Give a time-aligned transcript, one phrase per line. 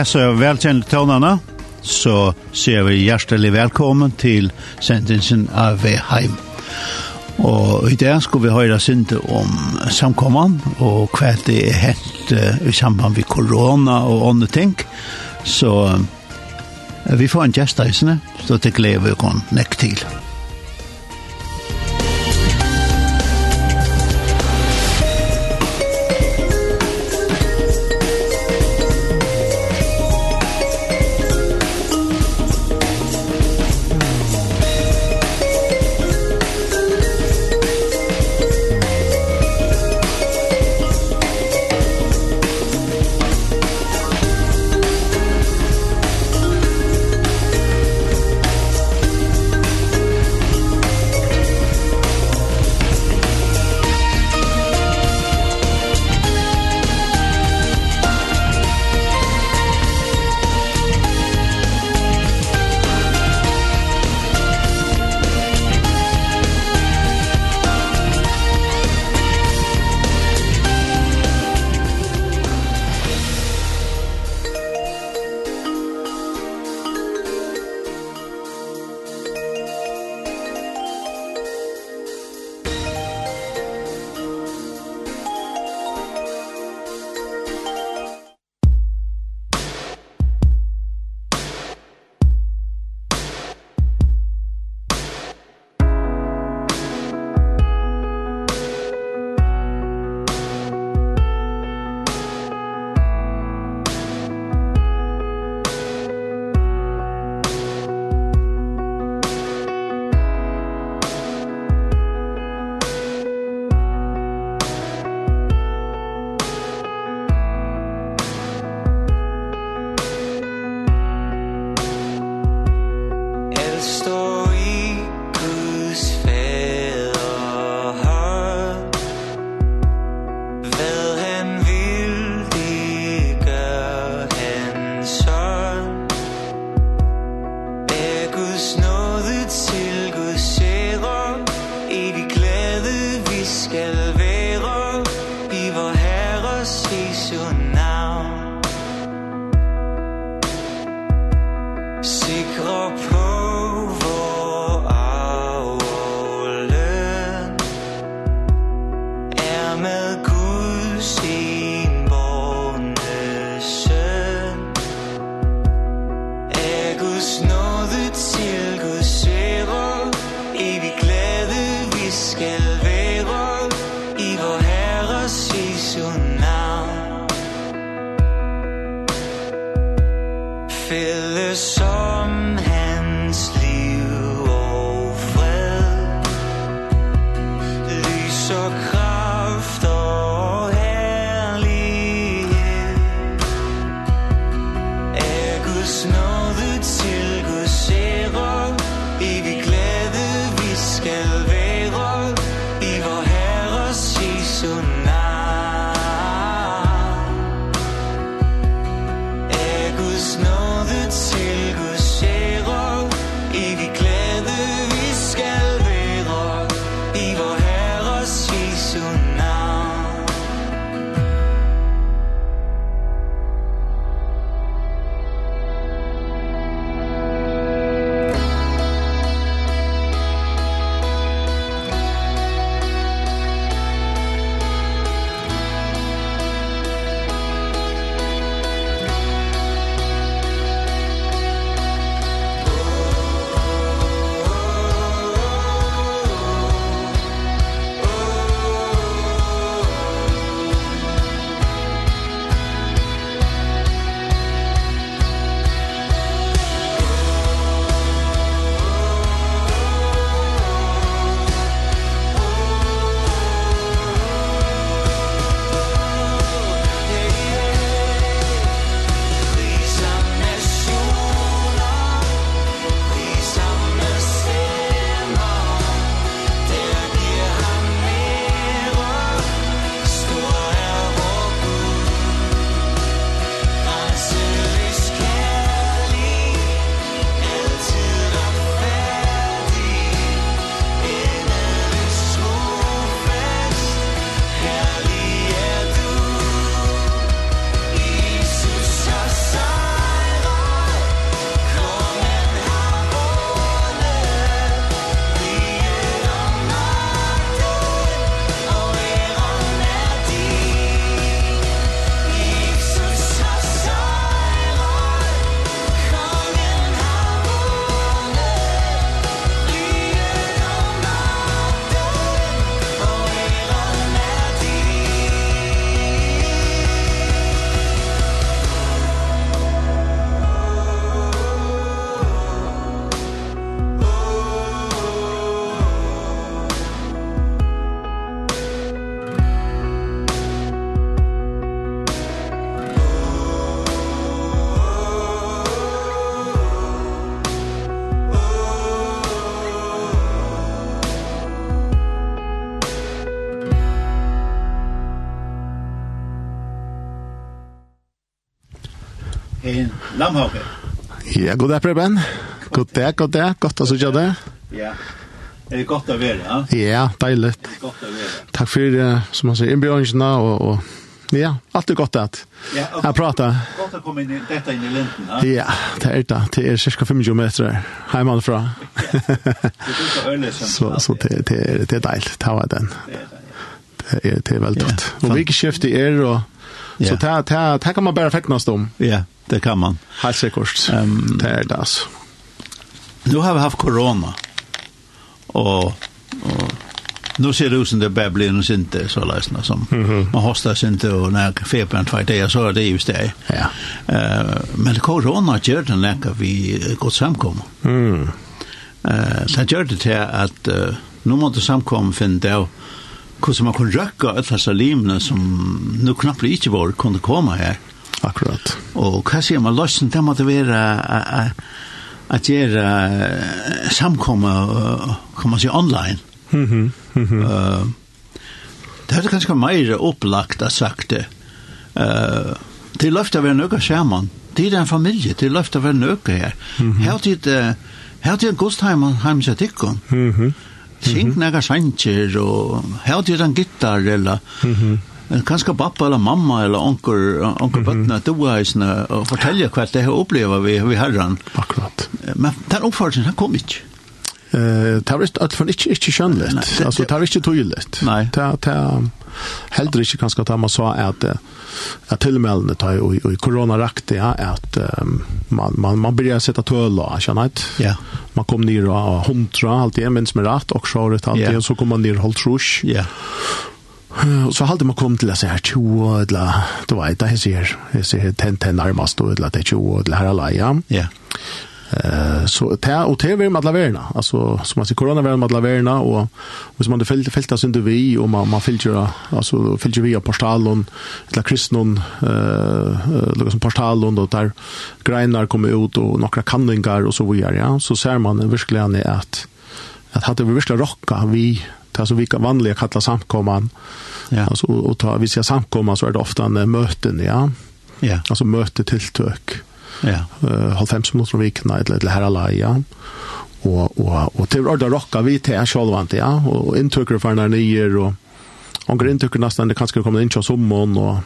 [0.00, 1.34] hese velkjente tånene,
[1.84, 4.48] så ser vi hjertelig velkommen til
[4.80, 6.36] sendelsen av Veheim.
[7.44, 9.50] Og i dag skal vi høre sinte om
[9.92, 14.74] samkomman, og hva det er helt uh, i samband med korona og andre ting.
[15.44, 16.00] Så uh,
[17.20, 20.19] vi får en gjest så det gleder vi å nekk til.
[360.20, 360.60] Lamhauke.
[361.36, 362.20] Ja, god dag, Preben.
[362.70, 363.54] God dag, god dag.
[363.60, 364.42] Godt å sitte deg.
[364.76, 364.90] Ja.
[365.70, 366.58] Er det godt å være, ja?
[366.76, 367.54] Ja, deilig.
[367.80, 368.32] Godt å være.
[368.52, 368.98] Takk for,
[369.32, 370.98] som man sier, innbjørnsene og, og
[371.30, 372.40] Ja, alt er godt at
[372.74, 373.06] Ja, okay.
[373.06, 375.40] jag Godt Gott komme komma in i dette inn i linten, ja.
[375.46, 375.66] Ja,
[376.02, 376.40] det er det.
[376.56, 377.80] Det er cirka 25 meter
[378.10, 378.68] hemma från.
[380.50, 382.38] Så så det det det er dejligt.
[382.44, 382.92] Det var den.
[383.06, 384.70] Det er, det ja.
[384.70, 385.14] Det gott.
[385.22, 386.40] Och vilket skifte är då?
[387.08, 388.90] Så det, det, det kan man bara fäcknas om.
[388.96, 389.98] Ja, det kan man.
[390.22, 390.90] Helt säkert.
[390.92, 391.86] Ehm det är det.
[393.24, 394.34] Nu har vi haft corona.
[395.46, 395.94] Och, och
[397.36, 400.32] nu ser det ut som det bara blir en synte så lösna som mm -hmm.
[400.32, 403.32] man hostar inte och när feberen två det så är det just det.
[403.46, 403.66] Ja.
[404.14, 407.64] Uh, men corona gör det när vi går samkommer.
[407.84, 408.22] Mm.
[408.22, 412.66] Uh, det gör det till att uh, nu måste samkomma finna det
[413.40, 415.38] hvordan man kunne røkke alle disse limene som
[416.00, 417.78] nå knapt ikke var, kunne komme her.
[418.26, 418.74] Akkurat.
[419.00, 420.80] Og hva sier man, løsning, det måtte være
[422.30, 422.84] at gjøre
[423.90, 424.74] samkommet,
[425.40, 426.18] kan man si, online.
[426.50, 426.90] Mm -hmm.
[427.14, 427.86] Uh,
[429.08, 431.24] det er kanskje mer opplagt at sagt det.
[431.96, 432.54] Uh,
[433.00, 434.30] det løft av en øke skjermen.
[434.56, 436.52] Det er en familie, det er løft av en øke her.
[437.00, 437.74] Her tid, uh,
[438.20, 440.00] her tid Gostheim og Heimsetikken.
[440.10, 440.52] Mm -hmm.
[441.00, 444.40] Sink nega sanger, og hevd jo den gittar, eller
[445.46, 450.16] kanskje pappa eller mamma eller onker, onker bøttene, du eisene, og fortelle hva det har
[450.16, 451.38] opplevd vi, vi herren.
[451.60, 452.08] Akkurat.
[452.34, 453.86] Men den oppfordringen den kom ikke.
[454.50, 456.50] Eh, det var ikke, ikke skjønnelig.
[456.58, 457.84] Altså, det var ikke tydelig.
[458.02, 458.24] Nei.
[458.34, 459.06] Det var
[459.76, 464.78] heller ikke kanskje at man sa at, at tilmeldene tar i, i koronaraktig ja, at
[465.00, 467.66] um, man, man, man blir sett tøla, skjønner jeg.
[467.86, 467.94] Ja.
[468.36, 471.56] Man kom ned og hundra, alltid, det, mens med rett, og så rett alt det,
[471.58, 472.84] og så kom man ned holdt rush.
[472.88, 473.06] Ja.
[474.20, 477.42] Og så hadde man kommet til å se her 20, eller du vet, det jeg
[477.44, 480.86] ser, jeg ser ten, 10 nærmest, eller 20, eller her alene.
[480.90, 481.06] Ja.
[481.06, 481.66] Yeah.
[481.90, 485.44] Eh så det och det vill med alla värna Alltså som man ser corona med
[485.44, 486.28] alla värna och
[486.76, 490.20] och som man det fält fälta synd vi och man man filter alltså filter vi
[490.20, 490.86] på stalon
[491.32, 494.52] eller kristnon eh lukar som postalon då där
[495.04, 497.80] grenar kommer ut och några kanningar och så vidare ja.
[497.80, 499.48] Så ser man verkligen att
[500.12, 503.70] att hade vi verkligen rocka vi det som vi vanliga kalla samkomman.
[504.28, 504.44] Ja.
[504.44, 507.50] Alltså och ta vi ser samkomman så är det ofta en möten ja.
[508.00, 508.20] Ja.
[508.28, 509.62] Alltså möte tilltök.
[510.06, 510.24] Ja.
[510.42, 512.74] Eh, halv fem minutter om vikna, et eller her ja.
[513.62, 516.30] Og, og, og til ordet rocka vi til sjølvant, ja.
[516.48, 518.14] Og inntøkker for den nye, og
[518.88, 521.20] Ongar inntøkker nesten det kanskje kommer inn til sommeren, og,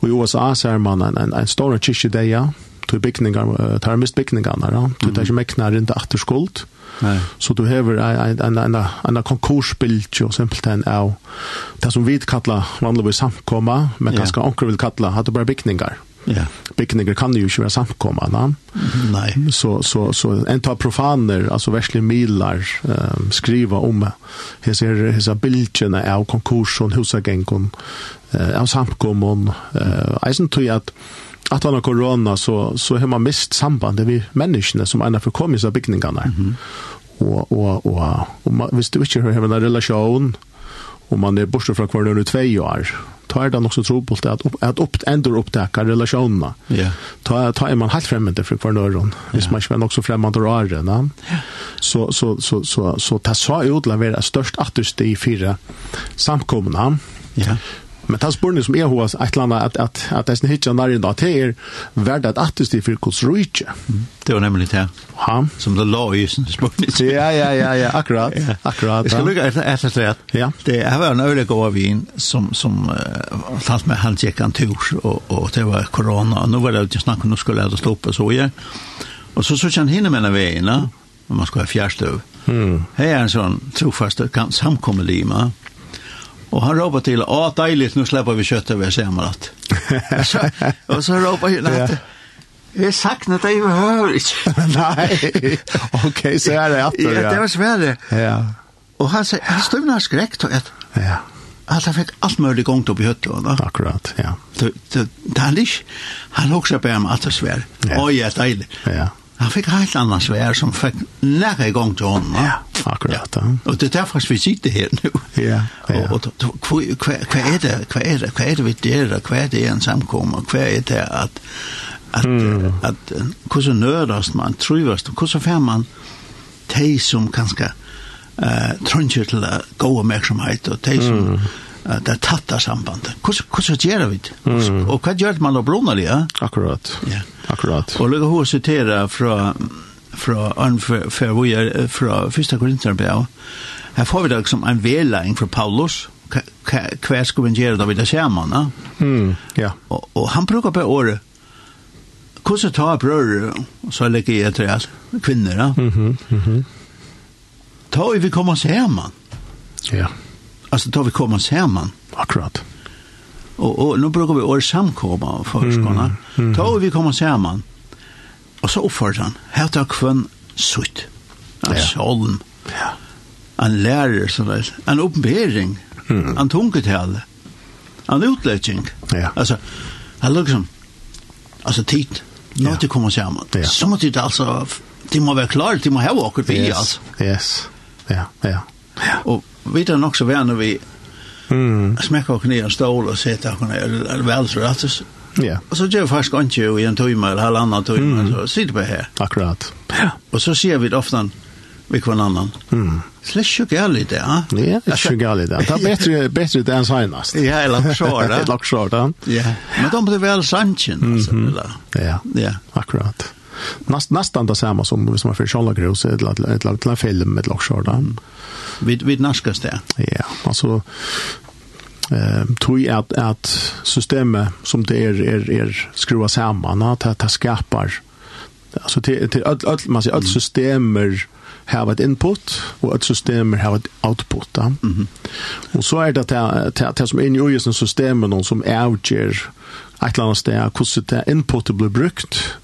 [0.00, 2.46] og i USA ser man en, en, en stor kyrkje der, ja.
[2.86, 4.86] Tog bygningar, tar mist bygningarna, ja.
[5.02, 6.64] Tog det er ikke mekna rundt atterskuld.
[7.02, 7.18] Nej.
[7.38, 8.76] Så du hever en, en, en,
[9.16, 11.12] en konkursbild, jo, simpelthen av
[11.82, 14.46] det som vi kallar vanligvis samkomma, men ganske ja.
[14.46, 15.98] onker vil kalla, at det bare bygningar.
[16.26, 16.46] Ja.
[16.76, 18.46] Bygninger kan ju ikke være samkomma, va?
[19.12, 19.34] Nej.
[19.50, 24.06] Så så så en tar profaner, alltså verkligen milar um, skriva om
[24.60, 27.70] här ser hesa bilderna av konkursen, husagenkon,
[28.30, 30.90] eh av samkommon, eh eisen tror jag att
[31.50, 35.64] att han har corona så så har man mist sambandet med människorna som ena förkommit
[35.64, 36.22] av byggningarna.
[36.22, 36.54] Mm -hmm.
[37.18, 40.36] Och och och och man du inte har en relation
[41.08, 42.88] och man är borta från kvar nu två år
[43.28, 46.52] ta er det nok så trobult at, at opp, endur opptaka relasjonene.
[46.70, 46.94] Yeah.
[47.26, 49.52] Ta, ta er man helt fremmende for hver nøren, hvis yeah.
[49.52, 50.82] man ikke er nok så fremmende og ære.
[50.84, 51.48] Yeah.
[51.80, 55.56] Så, så, så, så, så, ta sa utla være størst atterste i fire
[56.16, 56.92] samkomna.
[57.36, 57.56] Ja.
[57.56, 57.74] Yeah.
[58.06, 60.98] Men tas spurning som är hos ett landa att att att det snitcha där i
[60.98, 61.54] dag till
[61.94, 63.62] värd att att det för kus reach.
[64.24, 64.88] Det var nemlig det.
[65.16, 65.46] Ja.
[65.58, 66.90] Som det låg i sin spurning.
[66.98, 68.34] Ja ja ja ja, akkurat.
[68.62, 69.04] Akkurat.
[69.04, 70.18] Jag ska lugga ett ett rätt.
[70.30, 70.52] Ja.
[70.64, 72.92] Det är var en ölig gåva vin som som
[73.60, 76.80] fast med han gikk en tur och och det var corona och nu var det
[76.80, 78.50] inte snakk om nå skulle jag stoppa så igjen.
[79.34, 82.20] Och så så kände hinner veien, om Man ska ha fjärrstöv.
[82.46, 82.84] Mm.
[82.94, 84.52] Her er en sånn trofast kan.
[84.52, 85.50] Mm
[86.50, 89.50] Og han ropar till, å, dejligt, nu släpper vi kött över semrat.
[90.86, 91.88] och så ropar han, ja.
[92.72, 94.54] jeg saknar dig vi hör inte.
[94.78, 95.58] Nej,
[96.04, 97.12] okej, så är det att ja.
[97.12, 97.32] ja.
[97.32, 97.96] det var svære.
[98.08, 98.46] Ja.
[98.96, 100.72] Och han sier, han stövnar skräckt och ett.
[100.92, 101.16] Ja.
[101.66, 103.32] At han fikk allt möjligt gångt upp i höttet.
[103.32, 103.58] Va?
[103.60, 104.36] Akkurat, ja.
[104.58, 105.66] Det, det, det, han,
[106.30, 107.64] han också på ham, alt det svär.
[107.80, 108.04] Ja.
[108.04, 108.68] Oj, ja, deilig.
[108.84, 109.08] Ja.
[109.36, 112.36] Han fikk helt annan svær som fikk nære i gang til honom.
[112.40, 112.52] Ja,
[112.88, 113.36] akkurat.
[113.36, 113.42] Ja.
[113.64, 115.10] Og det er derfor vi sitter her nu.
[115.36, 116.06] Ja, ja.
[116.10, 117.74] Og, og hva, hva, er det?
[117.92, 118.30] hva, er det?
[118.36, 119.18] hva er det vi gör?
[119.20, 120.40] hva er det en samkomma?
[120.50, 121.42] hva er det at,
[122.14, 122.72] at, mm.
[122.82, 123.12] at
[123.52, 125.86] hur så nördast man trivast och hur så fär man
[126.76, 127.68] de som kanskje
[128.42, 131.38] uh, trunger til å gå uppmärksamhet og de som mm
[131.86, 133.14] det er tatt av sambandet.
[133.22, 134.34] Hvordan gjør vi det?
[134.90, 136.24] Og hva gjør man av brunner ja?
[136.42, 136.98] Akkurat.
[137.06, 137.22] Ja.
[137.52, 137.94] Akkurat.
[138.00, 139.54] Og lukket hun sitere fra
[140.16, 142.58] fra Arnfer, vi er fra 1.
[142.58, 143.26] Korintherbrev.
[143.96, 146.08] Her får vi det som en vedlæring fra Paulus.
[146.66, 148.72] Hva skal vi gjøre da vi det ser man?
[148.98, 149.70] Mm, ja.
[149.88, 151.20] Og, og han bruker på året
[152.46, 154.90] hvordan tar brød, så legger jeg til at
[155.22, 155.72] kvinner, ja.
[155.76, 156.64] Mm -hmm, mm -hmm.
[157.90, 159.02] Ta vi kommer oss hjemme.
[159.92, 160.06] Ja
[160.68, 161.90] alltså tar vi komma samman.
[162.14, 162.62] Akkurat.
[163.56, 166.16] Och, och nu brukar vi år samkomma för skorna.
[166.38, 166.54] Mm.
[166.54, 167.62] Tar vi komma samman.
[168.60, 169.38] Och så uppförs han.
[169.50, 171.00] Här tar kvön sutt.
[171.60, 172.38] Alltså holm.
[172.66, 172.90] Ja.
[173.64, 175.78] En lärare så är en uppenbering.
[176.08, 176.38] Mm.
[176.38, 177.20] En tungetal.
[178.08, 178.86] En utläggning.
[179.12, 179.30] Ja.
[179.34, 179.56] Alltså,
[180.18, 180.68] han liksom,
[181.62, 182.20] alltså tid.
[182.54, 182.76] Nu ja.
[182.80, 183.44] det kommer sammen.
[183.50, 183.64] Ja.
[183.64, 184.66] Så måste det alltså,
[185.08, 186.76] det må vara klart, det må ha åker vi yes.
[186.76, 187.00] alltså.
[187.20, 187.68] Yes,
[188.06, 188.60] ja, ja.
[188.94, 189.18] ja.
[189.24, 189.44] Og
[189.74, 190.78] vi er nok så vana vi
[191.48, 191.96] mm.
[192.02, 195.02] smekka oss ned en stål og sitter oss ned vel så rett
[195.36, 195.58] Ja.
[195.68, 198.30] Og så gjør vi faktisk ikke i en tøyme eller halvannan tøyme, mm.
[198.32, 199.10] så sitter vi her.
[199.20, 199.72] Akkurat.
[199.92, 200.14] Ja.
[200.32, 201.26] Og så sier vi det ofte
[201.88, 202.50] vi kvann annan.
[202.72, 203.00] Mm.
[203.22, 204.42] Släck ju gärle det, ja.
[204.50, 205.64] Ja, det er ju gärle det.
[205.68, 207.34] Det är bättre bättre än senast.
[207.34, 208.30] Ja, eller så där.
[208.30, 209.12] Eller så.
[209.24, 209.42] Ja.
[209.80, 211.70] Men de blir väl sanchen alltså, eller?
[211.92, 212.20] Ja.
[212.34, 213.32] Ja, akkurat
[213.78, 217.34] näst, nästan det samma som som för Charles Gros eller ett ett ett en film
[217.34, 218.20] med Lars Jordan.
[218.80, 219.80] Vid vid naskas det.
[219.96, 220.82] Ja, alltså
[222.10, 227.18] eh tror jag att att systemet som det är är är skruva samman att att
[227.18, 227.94] det skapar
[228.72, 231.26] alltså till till all, all man säger all systemer
[231.66, 234.48] har ett input och ett system har ett output.
[234.52, 234.72] Ja.
[234.82, 235.06] Mm.
[235.72, 236.28] Och så är det att
[236.74, 237.74] det, det som är inne i just
[238.44, 238.86] som är
[240.00, 242.54] ett eller annat sted, hur det inputet blir brukt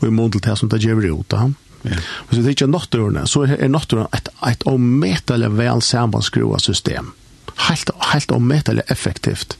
[0.00, 1.56] og i mån til det som det gjør ut av ham.
[1.86, 1.98] Ja.
[2.30, 7.12] Så det er ikke nattørene, så er nattørene et, et omettelig vel sammanskrua system
[7.56, 9.58] helt helt omätligt effektivt.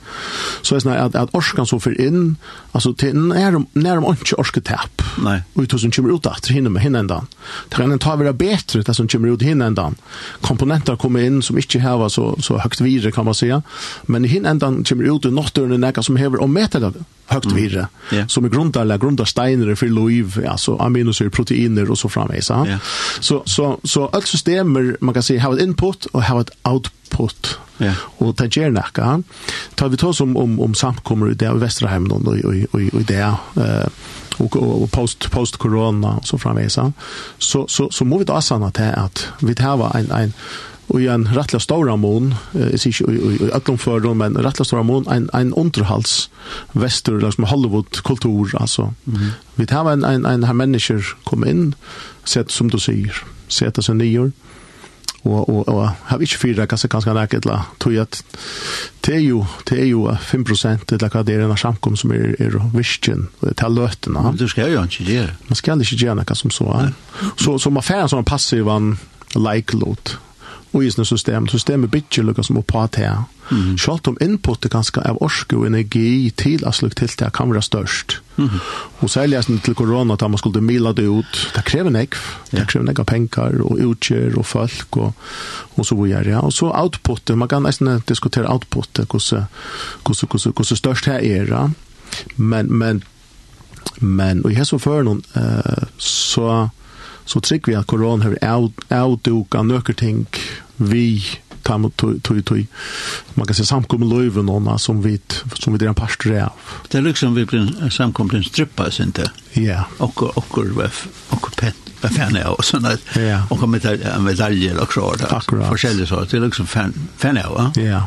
[0.62, 2.36] Så är snarare att att orskan så för in
[2.72, 5.02] alltså till när när de inte orskar tapp.
[5.18, 5.42] Nej.
[5.54, 7.26] Och som kommer ut efter hinner med hinner ändan.
[7.68, 9.94] Trenden tar vidare bättre det som kommer ut hinner ändan.
[10.40, 13.62] Komponenter kommer in som inte har så så högt vidare kan man säga.
[14.02, 16.92] Men hinner ändan kommer ut och något under näka som häver om mätade
[17.28, 17.78] högt vidare.
[17.78, 17.88] Mm.
[18.12, 18.26] Yeah.
[18.26, 22.50] Som är grundar grundar steiner för liv alltså aminosyror proteiner och så framvis.
[22.50, 22.78] Yeah.
[23.20, 26.97] Så så så allt systemer man kan säga har ett input och har ett output
[27.10, 27.56] putt.
[27.78, 27.94] Ja.
[28.18, 29.18] Og det gjør nekka.
[29.78, 33.04] Ta vi tås om, om, om samkommer i det i Vesterheim og, og, og, og
[33.08, 33.22] det
[34.38, 36.78] og, og post, post corona og så framvis.
[37.38, 40.34] Så, så, så må vi ta sanna til at vi tar en, en
[40.88, 45.26] og en rettelig stor mån, jeg sier ikke i Øtlomføren, men rettelig stor mån, en,
[45.36, 46.30] en underhals
[46.72, 48.90] vestur, liksom Hollywood-kultur, altså.
[49.04, 49.30] Mm -hmm.
[49.56, 51.74] Vi tar en, en, en her mennesker kom inn,
[52.24, 54.32] sett som du sier, sett oss nyer,
[55.24, 58.22] og og og har ikkje fyra kanskje kanskje nærke til tog at
[59.06, 62.34] det er jo det er jo 5% til at det er en samkom som er
[62.38, 64.38] er vision og det er løtene.
[64.38, 65.34] Du skal jo ikke gjøre.
[65.48, 66.92] Man skal ikke gjøre noe som så.
[67.36, 68.66] Så så man får en sånn passiv
[69.36, 70.18] like load
[70.72, 71.48] og i sånne system.
[71.48, 73.24] Systemet bygger lukket som å på til.
[73.48, 73.78] Mm.
[73.80, 77.64] Selv om inputet ganske av orske og energi til at slik til det kan være
[77.64, 78.18] størst.
[78.36, 78.58] Mm.
[79.00, 82.20] Og særlig jeg til korona, da man skulle mila det ut, det krever nekv.
[82.52, 85.28] Det krever nekv av penger og utgjør og folk og,
[85.76, 86.36] og så videre.
[86.36, 86.44] Ja.
[86.44, 89.48] Og så outputet, man kan nesten diskutere outputet, hvordan,
[90.04, 91.48] hvordan, hvordan, hvordan størst det er.
[91.48, 91.68] Ja.
[92.36, 93.02] Men, men,
[94.00, 96.68] men, og i hessom før noen, uh, så
[97.28, 100.24] så trygg vi at koron har avduka nøkker ting
[100.78, 101.20] vi
[101.68, 102.66] tar mot tog, tog, tog.
[103.34, 105.18] man kan se samkom løyve noen som vi
[105.54, 106.52] som vi där pastor av.
[106.88, 109.84] det er liksom vi blir samkom en strippa så inte ja.
[109.98, 110.58] Och och
[111.28, 113.42] och pet vad fan är och såna ja.
[113.50, 118.02] Och kommer medalj och så där forskjellig så det är liksom fan fan ja ja.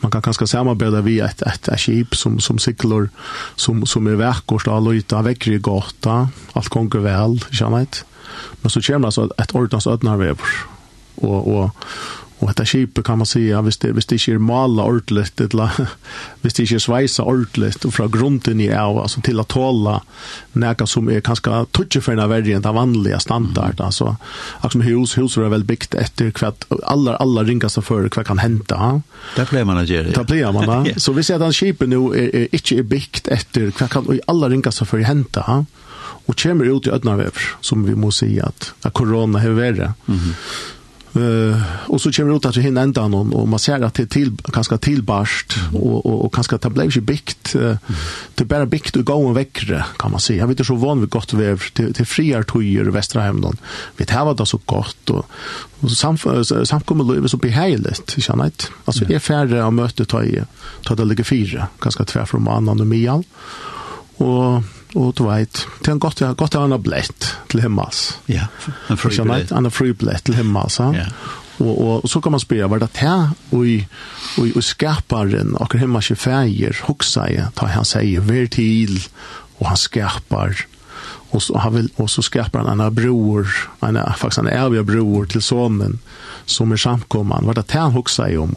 [0.00, 3.08] Man kan kanske samarbeta via ett ett et skip som som cyklar
[3.56, 6.28] som som är verkost och lutar väcker gata.
[6.52, 7.98] Allt går väl känner inte
[8.62, 10.54] Men så kommer alltså et ordens ödnar vever.
[11.16, 11.70] Og, og,
[12.44, 15.40] och detta skipet kan man si, ja, hvis det, hvis det ikke er mala ordentligt,
[15.40, 15.70] eller
[16.42, 19.94] hvis det ikke er sveisa ordentligt, og fra grunden i av, altså til å tåla
[20.60, 23.78] noe som er kanskje tutsefärna verre enn det vanlige standard.
[23.78, 23.86] Mm.
[23.86, 24.16] Alltså,
[24.60, 28.76] alltså hus, hus er väl byggt etter hva alla, alla ringaste för hva kan hente.
[28.76, 29.00] Ha?
[29.36, 30.10] Det pleier man att göra.
[30.10, 30.94] Det blir man, ja.
[30.96, 34.48] Så vi ser att skipet nå er, er, ikke er byggt etter hva kan alla
[34.48, 35.64] ringaste för hente, Ha?
[36.26, 39.92] og kommer ut i ödnavever, som vi må si at, at korona har vært.
[40.06, 40.34] Mm -hmm.
[41.16, 43.94] Uh, och så kommer det ut att det hinner ända någon och man ser att
[43.94, 45.82] det är till, ganska tillbarst mm.
[45.82, 47.78] och, och, och ganska det blev ju byggt uh, mm.
[48.34, 50.38] det bara byggt och gång och väckre kan man säga.
[50.38, 53.56] Jag vet inte så van vid gott väv till, till friar tojer i västra Hemdon.
[53.96, 55.26] Vi tar det så gott och,
[55.80, 56.18] och sam,
[56.64, 58.64] samkommer livet så behejligt känner jag inte.
[58.84, 60.46] Alltså det är färre av mötet tar,
[60.82, 63.24] tar det ligger fyra ganska tvärfrån annan och mian
[64.16, 64.62] och
[64.94, 68.02] og du vet, det er godt, godt å ha en blett til himmels.
[68.30, 68.46] Ja,
[68.90, 69.50] en fri blett.
[69.54, 71.08] En fri blett til himmels, ja.
[71.62, 73.14] Og, og, og så kan man spørre, var det det
[73.54, 73.66] og,
[74.42, 78.96] og, og skaparen, og hemma ikke feir, hoksa jeg, da han sier, vær til,
[79.60, 80.64] og han skapar,
[81.30, 83.50] og så, han vil, og så skapar han en bror,
[83.86, 86.00] en, faktisk en evig bror til sonen,
[86.46, 88.56] som er samkomman, var det det han hoksa jeg om,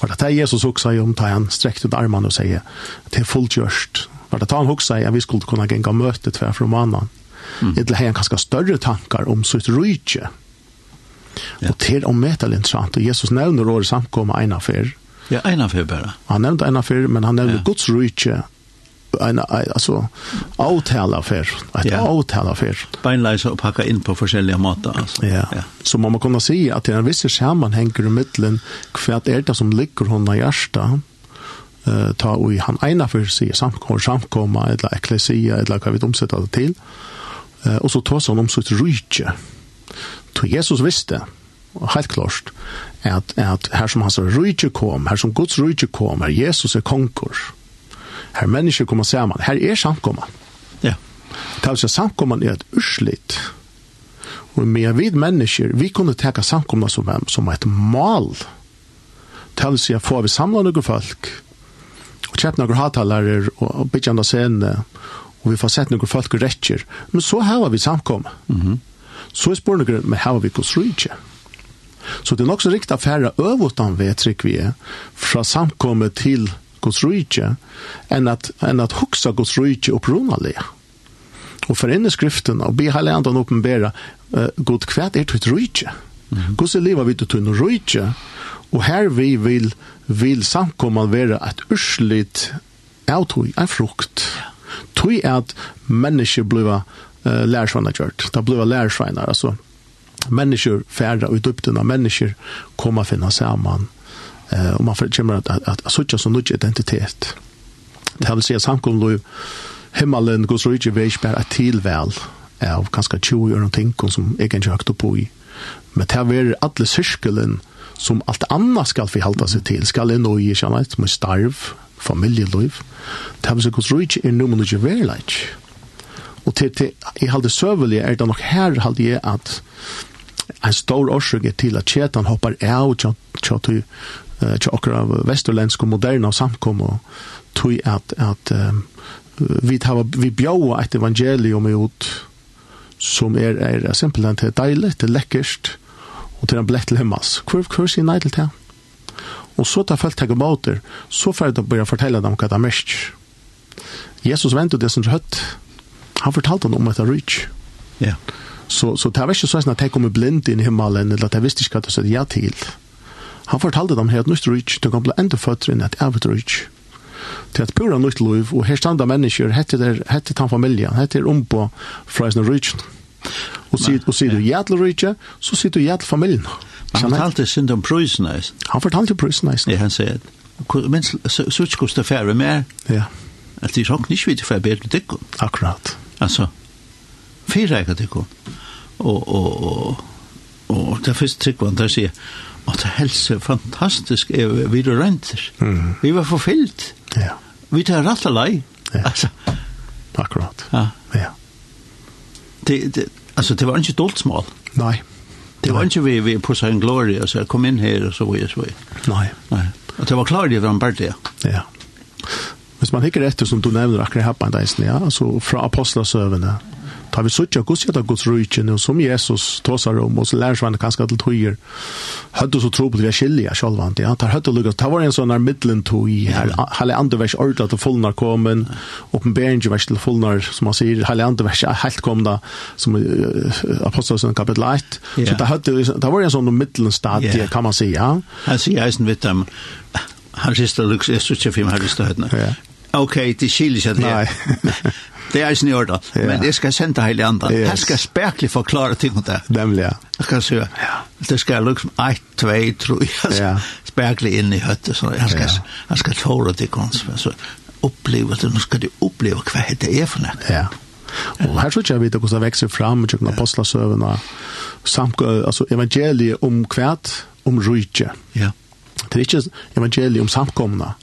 [0.00, 2.60] var det det Jesus hoksa jeg om, ta han strekte ut armen og sier,
[3.08, 6.30] det er fullgjørst, Var det ta han hugsa i at vi skulle kunna genga møte
[6.30, 7.08] tvär från annan.
[7.62, 7.74] Mm.
[7.74, 10.28] Det hei han större større tankar om sitt rydtje.
[11.60, 11.68] Ja.
[11.68, 14.94] Og til om metal er interessant, og Jesus nevner året samkomma en affær.
[15.30, 16.14] Ja, en affær bare.
[16.26, 17.64] Han nevnte en affær, men han nevner ja.
[17.64, 18.42] Guds rydtje
[19.20, 20.08] en alltså
[20.56, 22.00] avtala för att ja.
[22.00, 25.26] avtala för beinleisa och packa in på olika måter alltså.
[25.26, 25.48] Ja.
[25.52, 25.62] ja.
[25.82, 28.60] Så man kan kunna se att det är en viss sammanhang i mitten
[28.92, 31.00] kvart är det som ligger hon i hjärta
[31.86, 36.40] uh, ta og han ena for seg samkomma, samkomma, eller eklesia, eller hva vi omsetta
[36.42, 36.74] det til,
[37.66, 39.34] uh, og så ta han om sitt rydtje.
[40.34, 41.22] Så Jesus visste,
[41.94, 42.50] helt klart,
[43.02, 46.84] at, at her som hans rydtje kom, her som Guds rydtje kom, her Jesus er
[46.84, 47.50] konkurs,
[48.34, 50.26] her mennesker kommer sammen, her er samkomma.
[50.82, 50.96] Ja.
[51.62, 52.10] Det er altså
[52.42, 53.38] er et urslit,
[54.54, 58.34] Og med vid mennesker, vi kunne teka samkomna som, som et mal.
[59.54, 61.28] til å si at får vi samla noen folk,
[62.34, 64.72] og kjøpt noen hattaler og bygge andre scene,
[65.44, 66.82] og vi får sett noen folk og rettjer.
[67.12, 68.32] Men så har vi samkommet.
[68.48, 68.78] Mm -hmm.
[69.32, 71.06] Så er spørsmålet noen, men har vi konstruert
[72.22, 74.72] Så det er nok så riktig affære øvåttan ved er,
[75.14, 77.38] fra samkommet til konstruert,
[78.10, 80.54] enn at, enn at huksa konstruert opprunalig.
[81.68, 83.90] Og for inne skriften, og be hele andre åpenbære,
[84.36, 85.90] uh, god kvært er tøyt rydtje.
[86.30, 86.54] Mm -hmm.
[86.56, 88.14] Hvordan lever vi til tøyt?
[88.72, 89.74] Og her vi vil
[90.06, 92.52] vil samkomman være et urslit
[93.08, 94.26] av tog, en frukt.
[94.96, 95.54] Tog er at
[95.88, 96.82] mennesker blir uh,
[97.24, 98.28] lærsvannet gjørt.
[98.34, 99.54] Det blir lærsvannet, altså
[100.32, 102.32] mennesker færre ut dyptene, mennesker
[102.80, 103.88] kommer finna saman.
[104.52, 107.34] Uh, og man kommer at, at, at at suttja som nødt identitet.
[108.18, 109.20] Det vil si at samkommet
[109.94, 112.12] himmelen, gos rydde, veis ikke bare er tilvel
[112.64, 115.28] av ganske 20 år og ting som jeg ikke har høyt opp i.
[115.94, 119.84] Men det er alle syrkelen, eh, som allt annat skal vi halda seg til.
[119.86, 122.80] Skal jeg nå i kjennet med starv, familieliv.
[123.40, 125.36] Det er hos rujt er noe man ikke verleit.
[126.44, 129.60] Og til, til jeg halde søvelig er det nok her halde jeg at
[130.64, 133.82] en stor årsøk er til at kjetan hoppar av tja til
[134.44, 136.98] akkurat vesturlensk og moderne og samkom og
[137.56, 138.82] tog at, at um,
[139.38, 142.10] vi, tar vi bjaua et evangelium ut
[142.98, 145.74] som er, er simpelthen til deilig, til lekkert,
[146.44, 147.38] og til en blett til himmels.
[147.48, 148.50] Hvor, hvor sier nei til det?
[149.56, 152.58] Og så tar folk takke båter, så får de begynne å fortelle dem hva det
[152.58, 152.92] er mest.
[154.26, 155.40] Jesus ventet det som høtt.
[156.20, 157.46] Han fortalte dem om etter rich.
[158.02, 158.18] Ja.
[158.68, 161.36] Så, så det var ikke sånn at jeg kom blind inn i himmelen, eller at
[161.36, 162.52] jeg visste ikke hva det sa ja til.
[163.52, 166.28] Han fortalte dem her at nytt rich, de kan bli enda føtter inn et evigt
[166.28, 166.58] rich.
[167.56, 171.20] Til at pura nytt liv, og her standa mennesker, hette der, hette tan familien, hette
[171.20, 171.70] er ombå
[172.04, 172.84] fra sin rydt.
[172.84, 173.03] Ja
[173.70, 176.46] Og sier, og sier du ja til Rydtje, så sier du ja til familien.
[176.94, 178.26] Han fortalte synd om prøysen,
[178.70, 180.18] Han fortalte prøysen, Ja, han sier,
[180.88, 183.02] men så ikke det færre mer, ja.
[183.62, 185.18] at de sjokk ikke vidt for færre bedre dikken.
[185.40, 185.96] Akkurat.
[186.20, 186.46] Altså,
[187.48, 188.26] fire eget dikken.
[188.98, 190.04] Og, og, og,
[190.68, 192.10] og det er først tryggvann der sier,
[192.66, 195.40] og det helse fantastisk er vi er renter.
[195.58, 195.94] Mm.
[196.02, 196.94] Vi var forfyllt.
[197.16, 197.34] Ja.
[197.70, 198.62] Vi tar rett og lei.
[198.94, 199.02] Ja.
[199.04, 199.28] Altså.
[200.14, 200.66] Akkurat.
[200.72, 200.86] Ja
[202.66, 204.44] det, det, alltså det var inte dolt smal.
[204.72, 205.02] Nej.
[205.60, 208.24] Det var inte vi vi på sin glory och så kom in här och så
[208.24, 208.64] och så.
[209.06, 209.32] Nej.
[209.48, 209.68] Nej.
[209.96, 211.10] Och det var klart det var en parti.
[211.42, 211.60] Ja.
[212.78, 215.64] Hvis man hikker etter som du nevner akkurat her på en deisen, ja, altså fra
[215.64, 216.58] apostelsøvene,
[217.12, 220.58] tar vi suttja gus jata gus rujtjen og som Jesus tåsar om og så lærer
[220.58, 221.56] sig kanskje til tøyer
[222.38, 225.04] høyde så tro på det vi er skilja sjálvant ja, tar høyde lukka det var
[225.04, 228.66] en sånn her middelen tøy her hele andre vers ordla til fullnar komen
[229.12, 232.38] oppenberingen vers til fullnar som man sier hele andre vers helt kom da
[232.76, 235.30] som uh, apostelsen kapitel 1 yeah.
[235.30, 237.50] så det høyde det var en sånn middelen stadie yeah.
[237.50, 238.14] kan man si ja
[238.48, 239.46] han sier eisen vitt dem
[240.44, 243.00] han sier det lukka jeg sier det lukka jeg sier det lukka jeg sier det
[243.00, 247.48] lukka jeg sier det lukka Det er ikke nødvendig, men jeg skal sende hele andre.
[247.52, 247.68] Yes.
[247.68, 249.40] Jeg skal spekelig forklare ting om det.
[249.48, 249.90] Nemlig, ja.
[250.18, 250.66] Jeg skal se,
[251.28, 252.46] det skal liksom 1, 2,
[252.78, 253.56] 3, ja.
[253.84, 255.74] spekelig inn i hötte så jeg skal, ja.
[255.90, 257.34] jeg skal tåle det kons, så
[257.82, 260.38] oppleve det, nå skal du oppleve hva det er for noe.
[260.48, 260.64] Ja.
[261.44, 264.16] Og her tror jeg vi det hvordan det vekser fram, med kjøkken apostlasøvene,
[264.84, 267.12] samt, altså evangeliet om kvært,
[267.44, 268.10] om rydtje.
[268.38, 268.50] Ja.
[269.04, 269.42] Det er ikke
[269.76, 270.94] evangeliet om samkomna.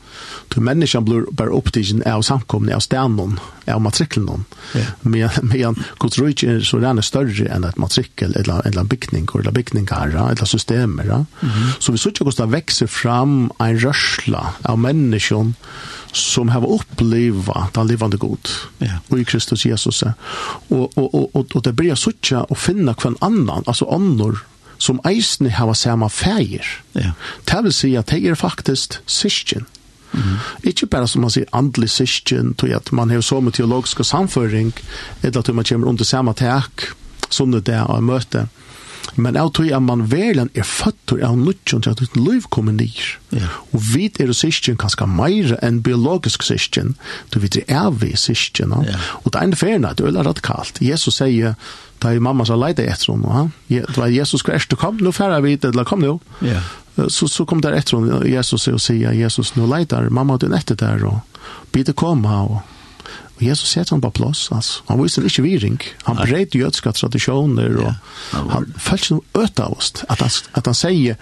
[0.47, 5.31] Du människan blir bara upptigen av samkomna av stenen, av matrikeln någon yeah.
[5.41, 10.07] men Guds kulturich är så där större än ett matrikel eller eller byggning eller byggningar
[10.07, 11.71] eller system mm -hmm.
[11.79, 15.55] så vi söker oss att växa fram en rörsla av människan
[16.11, 18.47] som har upplevt den levande god
[18.79, 18.97] yeah.
[19.07, 20.03] och i Kristus Jesus
[20.67, 24.39] och och och och det blir söka och finna kvar annan alltså annor
[24.81, 26.65] som eisne hava sama fægir.
[26.93, 27.13] Ja.
[27.45, 29.67] Det vil si at det er faktisk syskjen.
[30.11, 30.39] Mm.
[30.71, 34.73] Ikke bare som man sier andelig syskjen, til at man har så med teologisk samføring,
[35.23, 36.91] eller at man kommer under samme tak,
[37.31, 38.47] sånn det er å møte.
[39.15, 42.75] Men jeg tror at man vel er født av nødgjøn til at et liv kommer
[42.75, 43.01] nir.
[43.33, 43.49] Ja.
[43.73, 46.95] Og vi er syskjen kanskje mer enn biologisk syskjen,
[47.31, 48.73] Du vet, det er vi syskjen.
[48.85, 48.99] Ja.
[49.23, 50.81] Og det er en ferien det er radikalt.
[50.81, 51.55] Jesus sier,
[52.01, 55.41] da er mamma så leide etter henne, og det var Jesus Kristus, kom, nå færre
[55.45, 56.17] vi til, kom nå.
[56.45, 56.61] Ja.
[57.07, 60.79] Så, så kom der etter henne, Jesus og sier, Jesus, nå leider, mamma din etter
[60.79, 61.21] der, og
[61.73, 62.61] bidde komme, og
[63.41, 64.83] Og Jesus sett han på plass, altså.
[64.85, 65.79] Han viser ikke viring.
[66.05, 67.93] Han breit jødska tradisjoner, og ja,
[68.53, 69.89] han følte ikke noe øte av oss.
[70.05, 71.17] At han, at han sier,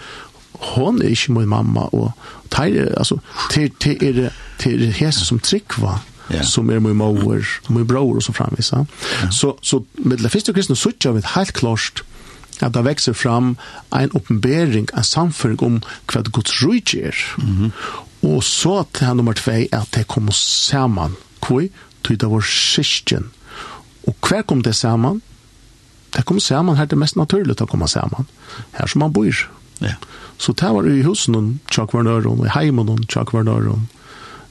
[0.73, 2.11] hon er ikke min mamma, og
[2.51, 3.21] teir, altså,
[3.53, 6.45] til, til, er, til Jesus som tryggva, yeah.
[6.45, 8.71] som er min mor, min bror og så framvis.
[8.71, 8.83] Ja.
[9.31, 12.03] Så, så med det første kristne suttja vi helt klart
[12.61, 13.55] at det vekser fram
[13.95, 17.15] en oppenbering, en samføring om hva det gods rujt er.
[17.37, 17.71] Mm -hmm.
[18.21, 21.15] Og så til han nummer tvei er at det kommer saman.
[21.41, 21.69] Kvoi?
[22.03, 23.31] Tøyda vår kyrkjen.
[24.07, 25.21] Og hver kom det saman?
[26.15, 28.27] Det kom saman her det er mest naturligt å komme saman.
[28.71, 29.49] Her som man bor.
[29.81, 29.95] Ja.
[30.37, 33.89] Så det var i husen og tjakvarnøren, og i heimen og tjakvarnøren,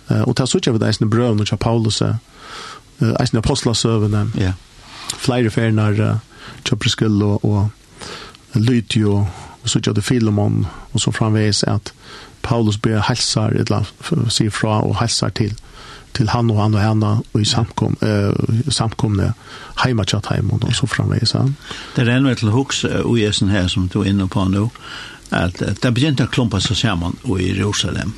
[0.08, 4.54] Og det er sånn at det er brøvene til Paulus, eisen apostlasøvene, yeah.
[5.20, 9.26] flere ferner uh, Priskyll og, og Lytio,
[9.62, 11.92] og så til Filemon, og så framveis at
[12.42, 13.88] Paulus ber helsar, eller
[14.32, 15.54] sier fra og helsar til
[16.16, 19.32] til han og han og henne og i samkom, eh, samkomne
[19.84, 21.34] heima tjatt heim og så framveis.
[21.34, 21.44] Ja.
[21.96, 24.70] Det er ennå til hoks og i her som du er inne på nå,
[25.30, 28.14] at det begynte å klumpa seg sammen og i Jerusalem.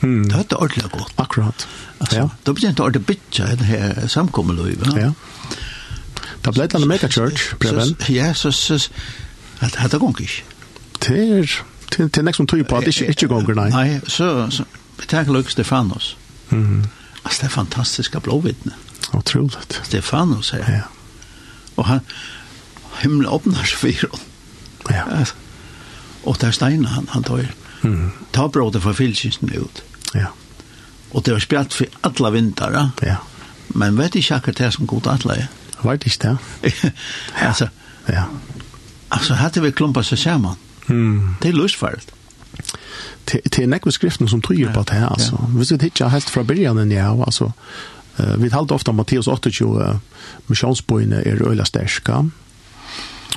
[0.00, 0.28] Mm.
[0.28, 1.12] Det hade ordentlig godt.
[1.16, 1.68] Akkurat.
[1.98, 2.30] Alltså, ja.
[2.44, 4.84] Då blir det ordentlig ordentligt bitcha her samkommeløyve.
[4.96, 5.12] Ja.
[6.44, 7.96] Det blev en mega church, Preben.
[8.08, 8.90] Ja, så så
[9.58, 10.44] att hade gång ich.
[11.00, 11.48] til,
[11.90, 13.70] til till nästa tog på at det ikke gonger, nei.
[13.70, 14.64] Nei, så så
[15.08, 16.16] tenker Luke Stefanos.
[16.50, 16.84] Mhm.
[17.24, 18.72] Altså, det är fantastiska blåvittne.
[19.12, 19.80] Otroligt.
[19.84, 20.72] Stefanos här.
[20.72, 20.80] Ja.
[21.76, 22.00] Og han
[23.02, 24.20] himmelen åpner seg for honom.
[24.90, 25.24] Ja.
[26.22, 27.46] Och där stenar han, han tar ju.
[27.82, 28.10] Mm.
[28.30, 29.82] Ta brådet for filskisten ut.
[30.14, 30.32] Ja.
[31.10, 32.88] Og det var spjalt for alle vinter, Ja.
[33.02, 33.16] Ja.
[33.74, 35.46] Men vet ikke akkurat det som god alle er.
[35.84, 36.36] Vet ikke det.
[37.48, 37.68] altså,
[38.08, 38.22] ja.
[39.10, 40.56] Altså, hadde vi klumpa seg sammen.
[40.86, 41.36] Mm.
[41.42, 42.08] Det er løsfært.
[43.28, 45.36] Det, det er nekve skriften som tryger på det her, altså.
[45.40, 45.46] Ja.
[45.46, 47.50] Hvis vi ikke helt fra begynnelsen, ja, altså,
[48.18, 49.96] Uh, vi talte ofte om Mattias 28, uh,
[50.50, 52.22] misjonsboene er øyla sterska,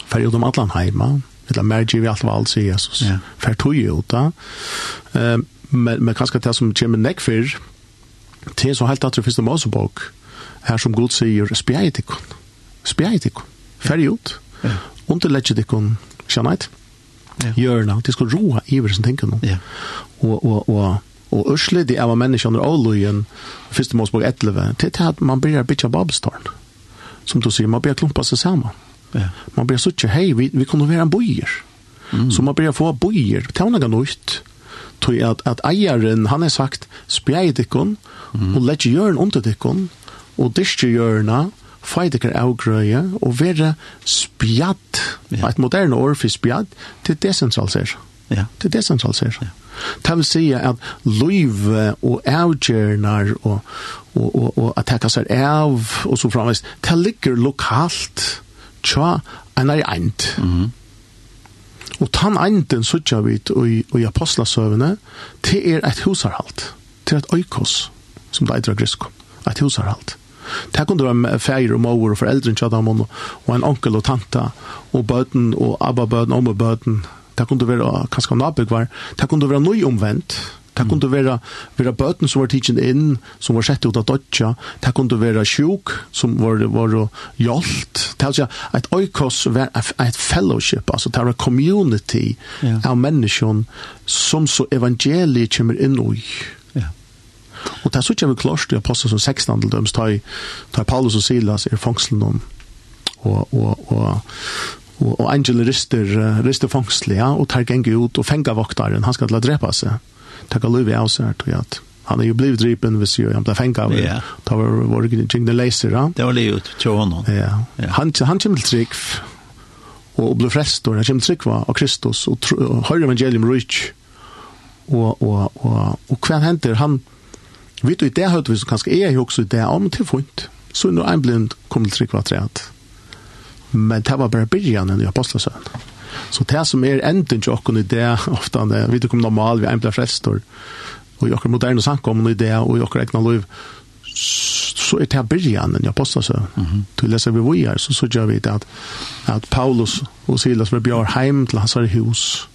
[0.10, 1.12] fer ut om atlan heima,
[1.50, 3.20] eller mer mergi vi alt var alt sier Jesus, ja.
[3.38, 4.30] fer tog ut da.
[5.14, 5.38] Uh,
[5.72, 7.56] men, men kanskje det som kommer nekk for,
[8.62, 10.08] det så helt at det første mosebok
[10.68, 12.34] her som Gud sier, spjeit ikon,
[12.88, 13.48] spjeit ikon,
[13.82, 14.76] ferdig ut, ja.
[15.10, 15.96] underlegget ikon,
[16.28, 16.68] kjenneit,
[17.42, 17.54] ja.
[17.58, 19.42] gjørna, det skal roa iver som tenker noe.
[19.46, 19.58] Ja.
[20.22, 21.00] Og, og, og,
[21.32, 23.26] og ørselig de av menneskene og løyen,
[23.72, 26.50] første målsbog 11, til at man blir bitja babestarn.
[27.26, 28.78] Som du sier, man blir klumpa seg sammen.
[29.14, 29.30] Ja.
[29.56, 31.50] Man blir suttje, hei, vi, vi kunne være en bojer.
[32.12, 32.32] Mm.
[32.32, 34.42] Så man blir få bojer, tjene noe nytt
[35.02, 37.98] tog at, at eieren, han har sagt, spjeit ikkon,
[38.34, 38.56] mm.
[38.56, 39.90] og letje jørn under ikkon,
[40.38, 41.48] og dyrstje jørna,
[41.82, 43.74] feit ikkar avgrøye, og være
[44.06, 45.48] spjatt, ja.
[45.50, 46.70] et moderne år for spjatt,
[47.08, 47.98] til desentraliser.
[48.32, 48.46] Ja.
[48.62, 49.34] Til desentraliser.
[49.42, 49.52] Ja.
[50.06, 53.60] Det vil si at løyve og avgjernar og,
[54.16, 58.42] og, og, og at det seg av og så framvis, det ligger lokalt
[58.86, 59.20] tja
[59.58, 60.36] enn er eint.
[60.38, 60.70] Mm -hmm.
[62.02, 64.96] Og tann anden suttja vi i, i apostlasøvene,
[65.46, 66.72] det er et husarhalt.
[67.06, 67.92] Det er et oikos,
[68.32, 69.12] som det eitre grisko.
[69.50, 70.18] Et husarhalt.
[70.74, 73.08] Det kunne være feir og mor og foreldre og,
[73.46, 74.50] og en onkel og tanta
[74.94, 77.04] og bøten og abba bøten, omme bøten.
[77.38, 78.90] Det kunne være kanskje nabøk var.
[79.20, 80.36] Det kunne være noe omvendt
[80.78, 81.38] Det kunne være,
[81.78, 84.54] være bøten som var tidsen inn, som var sett ut av dødja.
[84.80, 86.96] Det kunne være sjuk, som var, var
[87.42, 88.04] hjolt.
[88.16, 92.24] Det er altså et oikos var et fellowship, altså det er en community
[92.64, 92.80] ja.
[92.88, 93.66] av menneskjon
[94.06, 96.24] som så evangeliet kommer inn i.
[96.78, 96.88] Ja.
[97.84, 101.20] Og det er så ikke vi klart i apostel som 16 til døms, tar Paulus
[101.20, 102.40] og Silas i fangselen om,
[103.22, 104.22] og, og, og,
[105.02, 106.08] og, og angelen rister,
[106.46, 109.74] rister fangselig, ja, og tar genge ut og fengar voktaren, han skal til å drepa
[109.76, 110.00] seg
[110.50, 113.46] takka liv i seg tror jeg at han er jo blivit dripen hvis jo han
[113.46, 113.94] ble fengt av.
[114.48, 116.08] Da var vår kring den leiser, ja.
[116.16, 117.24] Det var livet til honom.
[117.30, 117.62] Ja.
[117.98, 118.98] Han, han kommer til trygg
[120.20, 123.94] og ble frest, og han kommer til trygg av Kristus og, og høyre evangelium rich,
[124.90, 127.00] og, og, og, og hva henter han
[127.82, 130.06] vet du i det høyde vi som kanskje er jo også i det om til
[130.06, 132.66] funnet så er nå en blind kommer til trygg av treet
[133.72, 135.64] men det var bare byrjanen i apostlesøen.
[136.32, 139.62] Så det som er enden til åkken i det, ofte, vi vet ikke om normal,
[139.62, 140.42] vi er en blir frelstor,
[141.20, 143.46] og i åkken moderne samkommen i det, og i åkken egna liv,
[144.12, 146.34] så er det byrjan enn apostasø.
[146.56, 146.82] Mm -hmm.
[146.98, 148.66] Til leser vi vojar, så så gjør vi det at,
[149.28, 152.50] at Paulus og Silas var bjør heim til hans hus.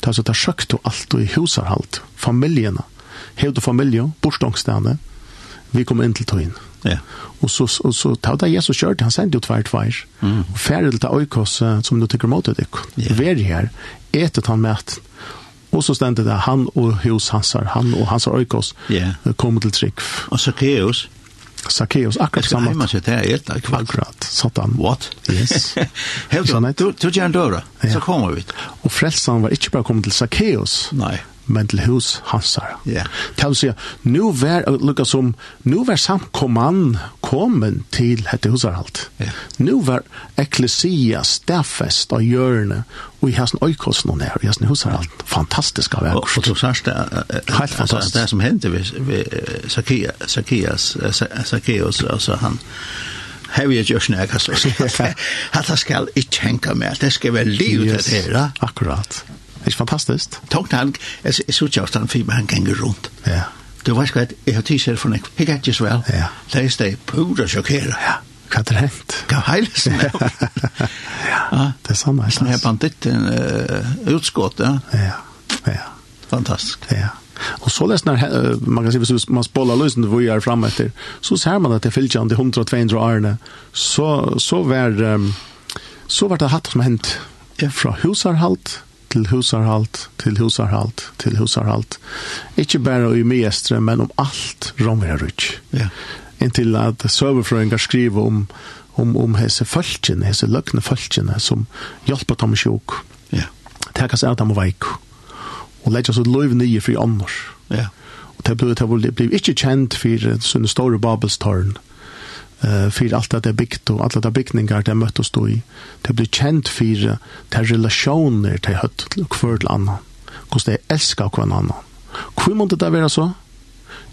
[0.00, 2.82] Det er så det er sjøkt og alt og i husarhalt, familjene.
[3.34, 4.98] Hevd og familie, bortstångstene,
[5.72, 6.54] vi kommer inn til tøyen.
[6.84, 6.98] Ja.
[7.40, 10.04] Og så, og så tar det Jesus kjørt, han sender jo tvær tvær.
[10.20, 10.44] Mm.
[10.44, 12.68] Og færre til øykos som du tykker mot det.
[12.96, 13.16] Ja.
[13.18, 13.68] Vær her,
[14.12, 14.98] etet han med
[15.72, 19.12] Og så stendte det han og hus hansar, han og hansar øykos yeah.
[19.36, 20.00] kom til trygg.
[20.30, 21.08] Og Zacchaeus?
[21.70, 22.70] Zacchaeus, akkurat samme.
[22.70, 24.76] Jeg skal hjemme til det, Akkurat, satan.
[24.78, 25.10] What?
[25.30, 25.74] Yes.
[26.34, 28.46] Helt sånn, du gjør en døra, så kommer vi.
[28.84, 30.76] Og frelsen var ikke bare kommet til Zacchaeus.
[30.96, 32.76] Nei men til hus hansar.
[32.86, 32.92] Ja.
[32.92, 33.06] Yeah.
[33.38, 33.70] Til å si,
[34.08, 39.06] nu var, lukka som, nu var samkomman kommen til hette husarhalt.
[39.22, 39.32] Ja.
[39.62, 40.06] Nu var
[40.40, 42.82] eklesia stafest av hjørne,
[43.20, 45.26] og i hessen oikos noen her, i hessen husarhalt.
[45.26, 46.22] Fantastiska verk.
[46.22, 46.96] Og, og du sagt det,
[47.56, 48.14] helt fantastisk.
[48.16, 50.96] Det som hendte ved, ved Zacchaeus,
[51.46, 52.60] Zacchaeus, altså han,
[53.56, 54.56] Hei vi gjør snakk, altså.
[55.54, 58.50] Hatta skal ikke henka med, det skal være livet det her.
[58.60, 59.22] Akkurat.
[59.66, 60.36] Det Ikke fantastisk?
[60.50, 63.10] Tog han, jeg så ikke at han fyrer, han ganger rundt.
[63.26, 63.40] Ja.
[63.86, 66.04] Du vet ikke, jeg har tidser for nek, jeg ikke så vel.
[66.14, 66.28] Ja.
[66.52, 67.90] Det er steg pura sjokkere.
[67.98, 68.14] Ja.
[68.46, 69.16] Hva er det hent?
[69.26, 70.10] Hva heiles det?
[71.50, 72.30] Ja, det er samme.
[72.30, 73.26] Sånn her banditten
[74.14, 74.76] utskått, ja.
[74.94, 75.18] Ja,
[75.66, 75.88] ja.
[76.30, 76.86] Fantastisk.
[76.94, 77.10] Ja.
[77.66, 80.64] Og så läs när man kan si, hvis man spolar løsen hvor jeg er fram
[80.64, 83.36] etter, så ser man at det fyller ju 100 200 årene.
[83.72, 84.94] så så var
[86.06, 87.18] så var det hatt som hent.
[87.60, 87.68] Ja.
[87.68, 91.98] Fra husarhalt til husarhalt, til husarhalt, til husarhalt.
[92.56, 95.60] Ikke bare i mestre, men om alt romerarutsk.
[95.72, 95.88] Ja.
[96.40, 98.46] Inntil at søverfrøyngar skriver om
[98.96, 101.66] om om hese falsken, hese løgne falsken som
[102.06, 102.94] hjelper dem sjuk.
[103.32, 103.50] Ja.
[103.94, 104.88] Takas av dem veik.
[105.84, 107.34] Og leggja så løyv nye fri annars.
[107.68, 107.90] Ja.
[108.38, 111.76] Og det ble, det ble, ble ikke kjent for sånne store babelstårn.
[111.76, 111.86] Ja
[112.64, 115.62] uh, för alt det er byggt och alla det byggningar där möttes då i
[116.02, 119.98] det blir känt för de relasjoner de høtt til hver til annan.
[120.50, 121.72] Hvordan det älska hver annan.
[122.34, 123.30] Hvor måste det være så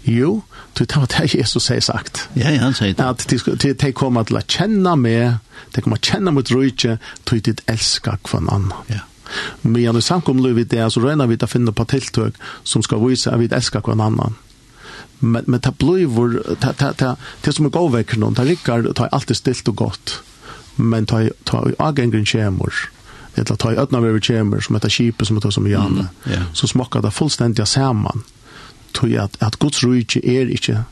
[0.04, 0.42] jo
[0.78, 2.28] det var det Jesus säger sagt.
[2.34, 2.96] Ja ja han sier det.
[2.96, 5.36] säger att de, de kommer til å kjenne meg,
[5.74, 8.72] de kommer til å kjenne mot rike till ditt älska hver annan.
[8.86, 9.00] Ja.
[9.60, 13.02] Men jag samkom nu det, så rönar vi til å finne på tiltøk som skal
[13.02, 14.36] vise at vi elsker hver annan
[15.24, 19.06] men men ta blöjor ta ta ta det som går veck någon ta rickar ta
[19.06, 20.22] allt är stilt og gott
[20.76, 22.74] men ta ta agengren kjemur
[23.34, 26.52] eller ta ödna över kjemur som heter skipet som heter som Janne mm, yeah.
[26.52, 28.22] så smakar det fullstendig samman
[28.92, 30.84] tog at at Guds rike är inte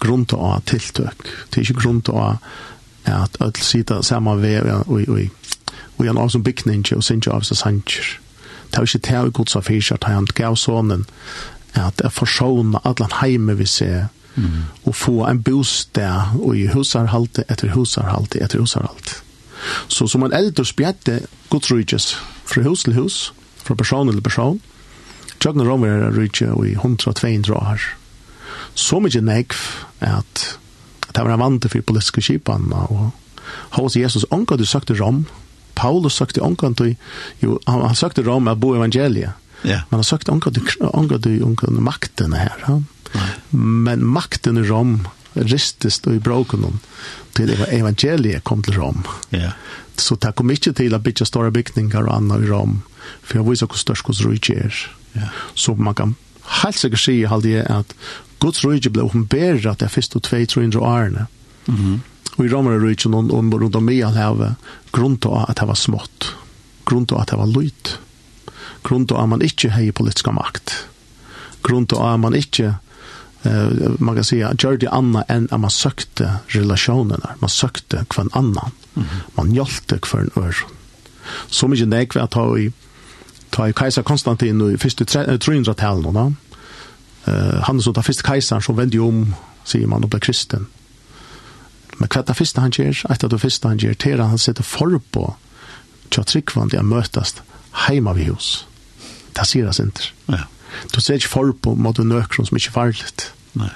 [0.00, 1.16] grund av tilltök
[1.50, 2.36] det är inte grund av
[3.04, 5.30] att at sitta samma väg och og
[5.98, 8.20] og en av som byggning och synja av sig sanjer.
[8.70, 11.04] Det är inte det vi gods av fyrt, han gav sonen
[11.80, 14.62] at jeg forsåna allan heime vi ser, mm.
[14.84, 19.22] og få en bostad og i husarhalte etter husarhalte etter husarhalte.
[19.88, 22.12] Så som en eldre spjette godsrykes
[22.48, 23.16] fra hus til hus,
[23.64, 24.60] fra person til person,
[25.38, 27.82] tjøkken romer er rykje i 100-200 år.
[28.74, 29.58] Så mykje nekv
[30.04, 30.44] at
[31.14, 33.10] det var vante for politiske kipan, og
[33.78, 35.26] hos Jesus omgå du søkte Rom,
[35.74, 36.94] Paulus søkte omgå du,
[37.42, 39.82] jo, han søkte Rom at bo evangeliet, Yeah.
[39.88, 40.60] Man har sökt anka du
[40.94, 42.64] anka du anka makten här.
[42.66, 42.82] Ja?
[43.50, 46.80] Men makten i Rom ristes då i broken
[47.32, 49.02] till evangeliet kom till Rom.
[49.28, 49.38] Ja.
[49.38, 49.52] Yeah.
[49.96, 52.82] Så det kom inte till att bygga stora byggningar och annat i Rom.
[53.22, 54.90] För jag visar hur störst Guds Rujtje är.
[55.12, 55.22] Ja.
[55.54, 57.94] Så man kan helt säkert säga att det är att
[58.38, 61.26] Guds Rujtje blev uppenbärat det första två, tre hundra årene.
[61.68, 62.00] Mm.
[62.36, 64.54] Och i romer Romare Rujtje och runt om i all här
[64.92, 66.34] grunt att det var smått.
[66.86, 67.98] Grunt att det var lojt
[68.82, 70.74] grunn til at man ikke hei politiska makt.
[71.62, 72.74] Grunn til at man ikke
[73.44, 78.30] eh man kan säga gjør det anna enn at man søkte relasjonene, man søkte kvann
[78.32, 79.20] annan mm -hmm.
[79.36, 80.54] man hjälpte kvann ör
[81.46, 82.72] så nek vi at ta i
[83.50, 86.32] ta i kejsar Konstantin i första 300-tallet, da.
[87.26, 90.66] eh han så ta fyrste kejsaren som vände om sier man og ble kristen
[91.98, 95.00] men kvar det første han gör att det første han gjør, til han sätter for
[95.12, 95.36] på
[96.10, 97.34] tjatrikvand å mötas
[97.86, 98.66] heima vi hos.
[99.36, 100.12] Det sier han ikke.
[100.32, 100.44] Ja.
[100.92, 103.28] Du ser ikke for på måte nøkron som ikke var litt.
[103.58, 103.70] Nei.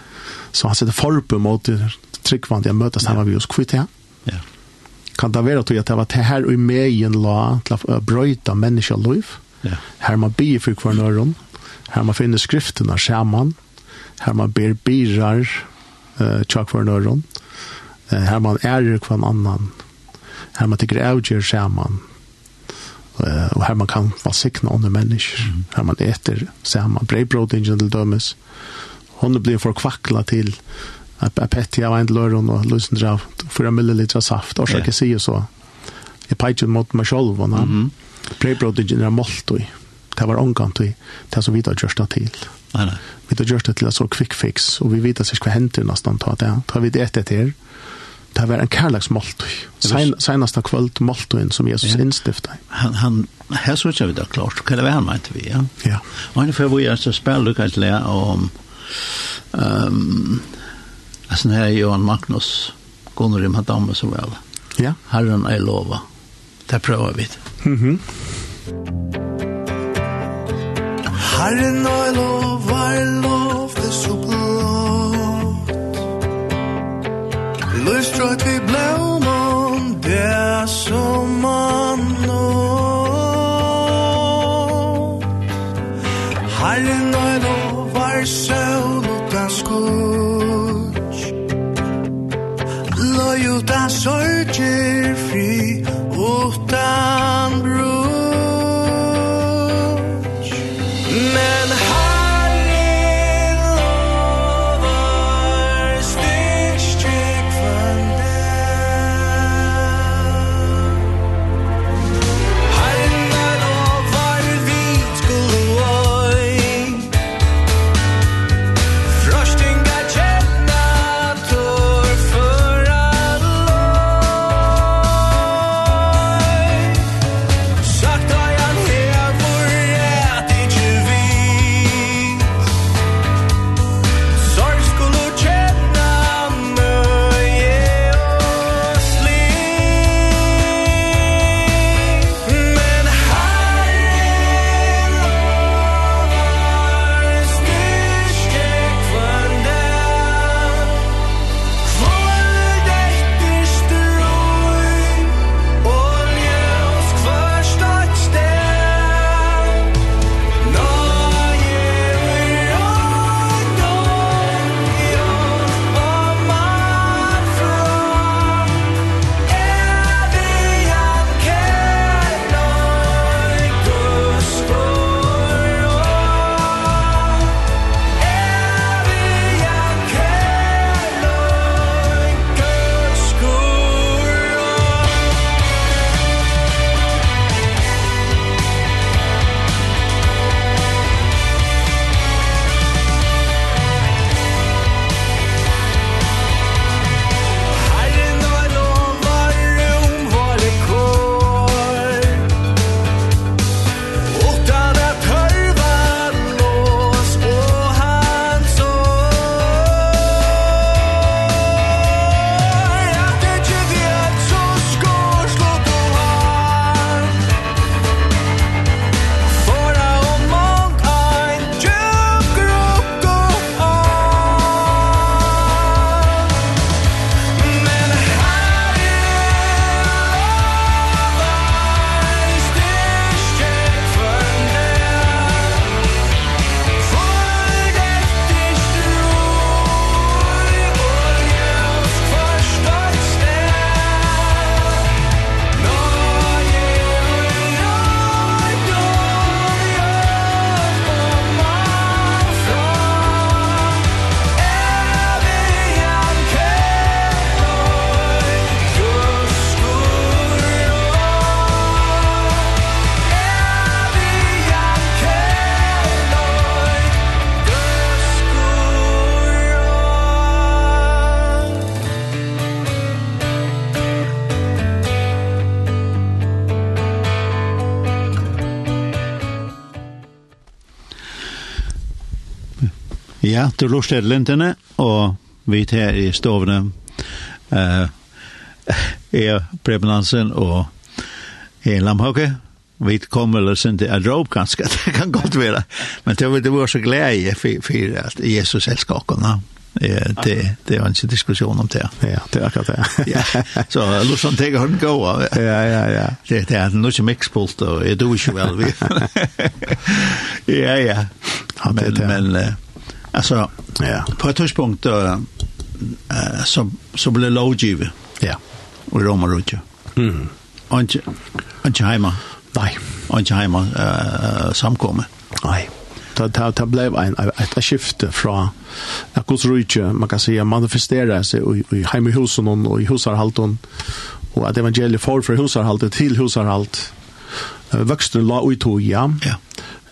[0.52, 1.78] Så han setter for på måte
[2.22, 3.48] tryggvann jeg møtes heima vi hos.
[3.48, 3.86] Hvor er det
[4.32, 4.38] Ja.
[5.18, 8.54] Kan det være at det var det her og i meien la til å brøyta
[8.54, 9.26] menneska liv?
[9.62, 9.76] Ja.
[9.98, 11.34] Her man bier for hver nøron.
[11.90, 13.54] Her man finner skriftene sammen.
[14.20, 15.42] Her man ber birar
[16.20, 17.24] uh, tjak hver nøron.
[18.12, 19.72] Uh, her man ærer hver annan.
[20.58, 22.00] Her man tykker avgjør sammen
[23.62, 25.64] og her man kan valsikne andre mennesker, mm.
[25.76, 28.32] her man eter sammen, brevbrodingen til dømes,
[29.20, 30.50] hon blir for kvakla til
[31.22, 35.22] en petti av en løren og lusen drav, fyra milliliter saft, og så kan jeg
[35.22, 35.44] så,
[36.26, 37.86] jeg peitjer mot meg selv, og mm.
[38.42, 39.62] brevbrodingen er målt og
[40.12, 40.90] det var omgant og
[41.32, 42.42] det som vi da gjørst det til.
[42.74, 42.98] Nei, nei.
[43.30, 45.86] Vi da gjørst det til en så quick fix, og vi vet at hva henter
[45.86, 47.54] nesten, ta det, ta vi det etter til,
[48.32, 49.48] det var en kärleksmåltid.
[49.78, 52.00] Sen, senaste kvöld måltøyen som Jesus ja.
[52.00, 52.52] innstiftet.
[52.68, 54.62] Han, han, her så vi det klart.
[54.64, 55.64] Hva er det han mente vi, ja?
[55.84, 55.98] Ja.
[56.34, 58.50] Och ungefär vi är så spiller du kanskje lära om
[59.52, 60.40] um,
[61.28, 62.72] altså her er Johan Magnus
[63.16, 64.30] Gunnar i Madame så vel.
[64.78, 64.94] Ja.
[65.08, 66.00] Herren er lova.
[66.66, 67.28] Det prøver vi.
[67.64, 67.74] Mhm.
[67.76, 67.98] Mm
[71.42, 72.82] Herren er lova,
[73.22, 73.41] lova
[77.86, 82.48] Lystra til blåman, det som man nå
[86.58, 91.34] Herren og lovar søvn utan skutsk
[92.98, 97.71] Løy utan sorger fri utan brug
[283.62, 285.36] Ja, du lort er lintene, og
[285.70, 286.80] vi er i stovene
[287.70, 288.08] uh,
[289.30, 290.88] er Preben Hansen og
[291.86, 292.48] er Lamhauke.
[293.06, 295.84] Vi kommer eller sin til en råp ganske, det kan godt være.
[296.24, 299.62] Men det var, det var så glæde for, for at Jesus elsker oss.
[300.00, 302.08] Eh det det var en diskussion om det.
[302.20, 303.06] Ja, det är akkurat det.
[303.26, 303.62] ja.
[303.88, 305.42] Så Lusson tar hon gå.
[305.56, 306.26] Ja, ja, ja.
[306.48, 308.94] Det det är nog så mycket spult och det är ju väl vi.
[310.82, 311.26] ja, ja.
[311.92, 312.72] Men men uh,
[313.32, 313.70] Alltså,
[314.00, 314.24] ja.
[314.38, 315.38] på ett tidspunkt uh, uh,
[316.64, 318.08] så, så blev lovgivet.
[318.40, 318.56] Ja.
[319.10, 319.80] Och Roma Rutja.
[320.14, 320.48] Mm.
[320.88, 321.18] Och inte,
[321.86, 322.34] inte hemma.
[322.72, 322.98] Nej.
[323.28, 325.26] Och inte hemma uh, samkommet.
[325.64, 325.90] Nej.
[326.36, 328.68] Det, det, det blev en, ett skifte från
[329.32, 333.04] att Guds rike, man kan säga, manifestera sig i, i hemma i husen och i
[333.04, 333.78] husarhalten
[334.54, 337.12] och att evangeliet får från husarhalten till husarhalt.
[337.90, 339.34] Vuxna la ut och ja.
[339.44, 339.56] Ja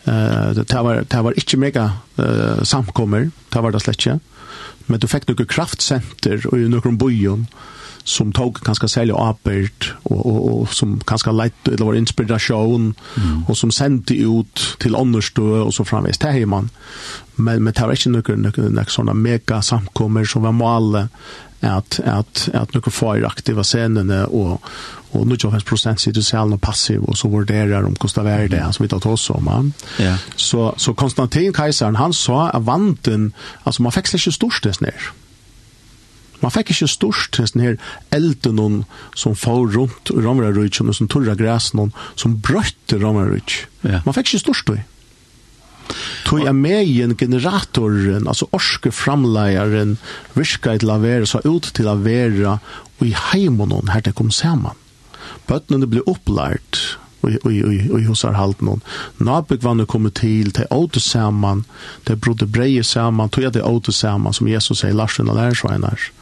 [0.05, 4.07] Eh det var det var inte mega eh samkommer, det var det slett
[4.87, 7.47] Men du fick några kraftcenter och några bojon
[8.05, 13.45] som tog ganska sälja apert och, och, och som ganska lätt eller var inspiration mm.
[13.49, 16.71] och som sände ut till understå och så framvis till hemman
[17.35, 21.09] men men det inte några några såna mega samkommer som var mål
[21.61, 24.63] att att att några får aktiva scenerna och
[25.13, 27.95] och nu jag har procent sitter själv och passiv och så var det där om
[27.95, 29.73] kostar värde alltså vi tar oss om man.
[29.99, 30.17] Ja.
[30.37, 33.33] Så så Konstantin Kejsaren han sa att vanten
[33.63, 35.13] alltså man fick sig stort storstest ner.
[36.41, 37.75] Man fikk ikke stort til denne
[38.17, 38.85] elden
[39.19, 40.23] som får rundt i
[40.89, 41.73] og som turra græs
[42.17, 43.67] som brøtte Ramararujtj.
[43.85, 44.01] Ja.
[44.07, 44.81] Man fikk ikke stort til
[46.25, 49.97] Tog er med i generatoren, altså orske framleieren,
[50.37, 52.59] virka til å være, så ut til å være,
[53.01, 54.79] og i heimen her det kom sammen.
[55.49, 56.79] Bøttene ble opplært,
[57.27, 58.85] og hos har halt noen.
[59.19, 59.85] Nabik var nu
[60.15, 61.65] til, det åter sammen,
[62.07, 65.99] det brodde breie sammen, tog jeg det åter sammen, som Jesus sier, Larsen og lærersveinar.
[65.99, 66.21] Mm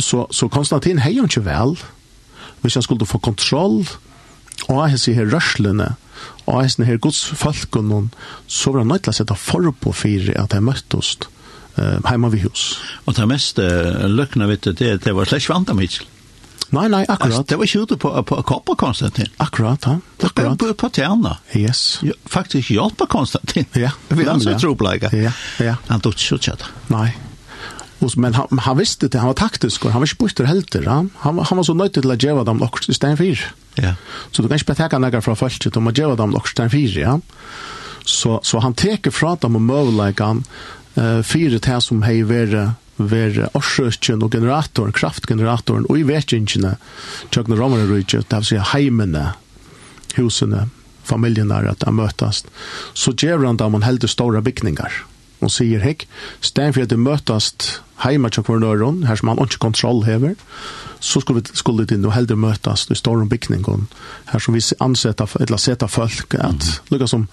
[0.00, 1.76] Så, så Konstantin hei jo ikke vel,
[2.62, 3.82] hvis han skulle få kontroll
[4.70, 5.88] og jeg sier her rørslene,
[6.46, 8.10] og jeg sier her godsfolken,
[8.46, 11.16] så var han nødt til å sette forpå fire at han møttes
[11.80, 12.66] eh, hjemme ved hus.
[13.06, 16.08] Og det mest uh, løkna, vet du, det, det var slett vant av Mitchell.
[16.72, 17.26] Nei, nei, akkurat.
[17.26, 19.28] Alltså, det var ikke ute på, på koppa Konstantin.
[19.44, 19.98] Akkurat, ja.
[20.22, 20.54] Akkurat.
[20.56, 21.34] Det var på tjärna.
[21.52, 21.98] Yes.
[22.00, 23.66] Ja, faktisk på Konstantin.
[23.76, 23.90] Ja.
[24.08, 25.10] Vi har så tropläga.
[25.12, 25.76] Ja, ja.
[25.90, 26.72] Han tog ikke så tjata.
[26.88, 27.10] Nei
[28.16, 31.38] men han, han visste det, han var taktisk, han var ikke borster helter, han, han,
[31.38, 33.46] han var så nøyt til å gjøre dem nok i stedet for.
[33.80, 33.94] Ja.
[34.30, 36.74] Så du kan ikke beteke noe fra folk, du må gjøre dem nok i stedet
[36.74, 37.16] for, ja.
[38.02, 40.42] Så, så han teker fra dem og møvleikene
[40.98, 46.76] uh, fire til som har vært ver orsøkjen og generatoren, kraftgeneratoren, og i vetjengene,
[47.32, 49.32] tjøkne romerne rydtje, det vil si heimene,
[50.18, 50.66] husene,
[51.06, 52.44] familien der at de møtes,
[52.94, 55.02] så gjør han da man helder store bygninger
[55.42, 56.06] og sier hekk,
[56.40, 57.68] stedet for at det møtast
[58.02, 60.34] heima til hver nøyron, her som han ikke kontroll hever,
[61.02, 63.88] så skulle, skulle det nå heldig møtast i store bygningen,
[64.30, 66.92] her som vi ansetta, eller seta folk, at mm.
[66.94, 67.26] lukka som,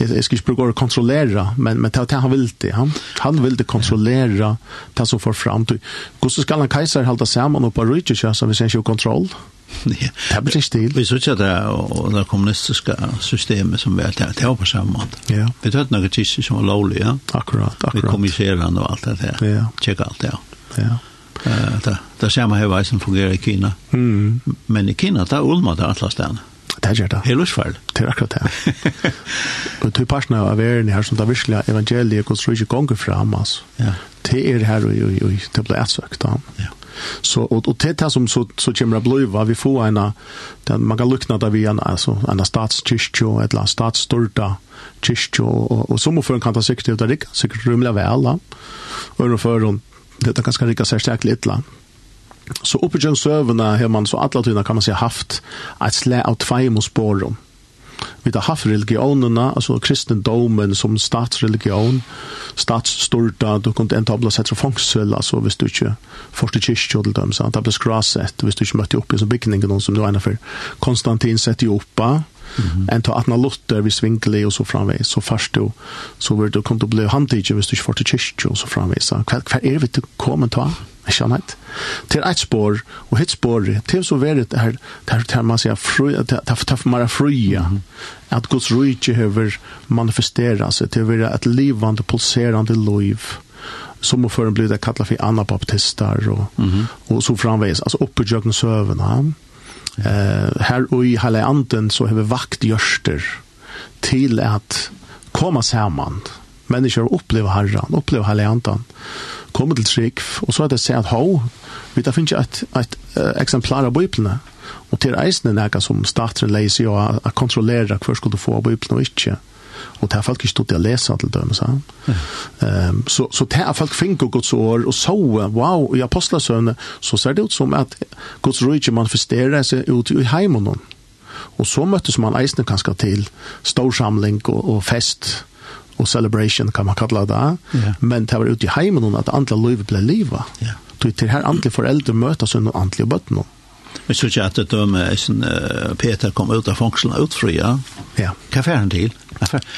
[0.00, 2.92] jeg, jeg skal ikke bruke å kontrollera, men, men det han vil det, han,
[3.22, 4.56] han vil det kontrollera
[4.98, 5.82] det som får fram til.
[6.20, 9.28] Hvordan skal han keiser halda sammen og på rydtjøkjøs, hvis han ikke har kontroll?
[9.30, 9.53] Ja.
[9.84, 10.92] Det blir ikke stil.
[10.96, 14.92] Vi synes at det og det kommunistiske systemet som vi har det var på samme
[14.92, 15.20] måte.
[15.30, 15.48] Ja.
[15.62, 17.16] Vi tatt noen tidsir som var lovlig, ja.
[17.34, 17.94] Akkurat, akkurat.
[17.94, 19.44] Vi kommuniserende og alt det der.
[19.48, 19.66] Ja.
[19.82, 20.38] Tjekk alt det, ja.
[20.84, 20.96] Ja.
[21.44, 23.72] Uh, Det, det man her som fungerer i Kina.
[23.90, 24.40] Mm.
[24.66, 26.38] Men i Kina, det er ulma det alle stedene.
[26.82, 27.20] Det gjør det.
[27.24, 27.76] Helt usfall.
[27.94, 29.12] Det er akkurat det.
[29.84, 33.34] Og to parten av verden her som det virkelig evangeliet går så ikke gonger fram,
[33.34, 33.62] altså.
[33.78, 33.94] Ja.
[34.24, 34.92] Det er her og
[35.54, 36.38] det blir etsøkt, da.
[36.58, 36.72] Ja.
[37.20, 40.12] Så och och det här som så så kommer blöva vi får en
[40.64, 44.56] där man kan lukna där vi en alltså en statskyrkjo eller statsstolta
[45.02, 48.26] kyrkjo och och som för kan ta sig till det så rumla väl
[49.16, 49.80] och för hon
[50.18, 51.62] det kan ganska rika särskilt lite
[52.62, 55.42] Så uppe i serverna har man så alla tyna kan man säga haft
[55.86, 56.84] ett slä av två mot
[58.22, 62.02] vi har haft religionerna, alltså kristendomen som statsreligion,
[62.54, 65.96] statsstyrda, du kunde inte habla sett från fångsel, alltså hvis du inte
[66.32, 67.54] första kyrkjö till dem, sant?
[67.54, 70.20] Det blev skrasett, hvis du inte mötte upp i som byggning, någon som du ena
[70.20, 70.38] för
[70.78, 72.22] Konstantin sätter i Europa,
[72.58, 72.94] Mm -hmm.
[72.94, 75.70] En ta atna lutter vi svinkli og så framveis, så først du,
[76.18, 79.10] så vil du kunne bli handtidig hvis du ikke får til kyrkjø og så framveis.
[79.10, 80.70] Hva, hva er vi til å til?
[81.12, 81.56] Skjønnhet.
[82.08, 82.80] Til et spår,
[83.10, 84.76] og ett spår, til så verit det her,
[85.08, 85.76] det her man sier,
[86.24, 87.66] det er mer fria,
[88.30, 93.36] at Guds rujtje hever manifestera seg, til å være et livande, pulserande liv,
[94.04, 96.86] som må føre bli det kallet for anabaptister, og, mm -hmm.
[97.08, 99.34] og så framveis, altså oppgjøkken søvende.
[99.98, 103.22] Eh, her og i hele anden så hever vakt gjørster
[104.02, 104.90] til at
[105.32, 106.20] komme sammen,
[106.66, 108.84] människor upplever Herren, upplever Heliantan
[109.54, 111.38] kommer til trygg, og så er det seg at ho,
[111.94, 112.98] vi da finner ikke et, et
[113.40, 114.40] eksemplar av Bibelene,
[114.90, 118.58] og til eisen er det som staten leiser jo å kontrollere hva skulle du få
[118.58, 119.36] av Bibelene og ikke.
[120.00, 121.82] Og det har folk ikke stått til å lese til dem, sa han.
[122.60, 127.18] Um, så, så det har folk finner Guds år, og så, wow, i apostelsøvne, så
[127.20, 127.96] ser det ut som at
[128.42, 130.70] Guds rydde manifesterer seg ut i heimen.
[131.58, 133.26] Og så møttes man eisene kanskje til
[133.62, 135.44] storsamling og, og fest,
[135.98, 137.56] og celebration kan man kalla det.
[137.74, 137.94] Yeah.
[138.00, 140.54] Men det var ute i heimen at andre liv ble livet.
[140.62, 140.78] Yeah.
[141.04, 143.44] Til her andre foreldre møtes under andre bøttene.
[144.06, 147.76] Vi synes ikke at det dømme uh, Peter kom ut av fangselen utfria.
[148.18, 148.32] Ja.
[148.52, 149.14] Hva fer han til?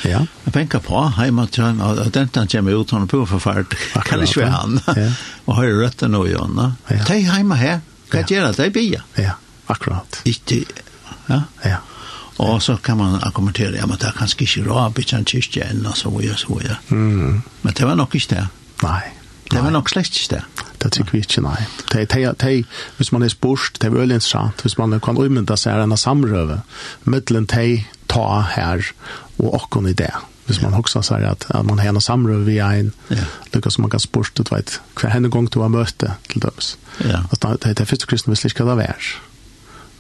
[0.07, 0.23] Ja.
[0.45, 3.77] Jeg penker på hjemme til han, og den han kommer ut, han er på forferd.
[4.07, 4.81] Kan ikke være han.
[4.97, 5.11] Ja.
[5.47, 6.35] og har røtter nå i.
[6.35, 7.03] Ja.
[7.09, 7.85] De hjemme her.
[8.11, 8.57] Hva gjør det?
[8.65, 9.03] De bia.
[9.19, 9.37] Ja,
[9.73, 10.23] akkurat.
[10.25, 10.63] Ikke,
[11.29, 11.43] ja.
[11.65, 11.83] Ja.
[12.39, 15.71] Og så kan man argumentere, ja, men det er kanskje ikke rå, bytte en kyrkje
[15.71, 16.77] enn, og så videre, så videre.
[16.89, 17.43] Mm.
[17.63, 18.47] Men det var nok ikke det.
[18.83, 19.01] Nei.
[19.51, 20.67] Det var nok slett ikke det.
[20.83, 21.59] Det tycker vi ikke, nei.
[21.93, 25.19] Det er, det er, hvis man er spørst, det er veldig interessant, hvis man kan
[25.19, 26.61] umynda seg en samrøve,
[27.05, 28.27] middelen de ta
[28.57, 28.91] her,
[29.39, 30.13] og åkken i det.
[30.47, 33.25] Hvis man også sier at, at man har en samrøve via en ja.
[33.55, 36.77] lykkes som man kan spårst du vet hver henne gang du har møte til döms.
[37.03, 37.25] Ja.
[37.31, 39.09] Alltså det er første kristne, kristna ikke slickar av er.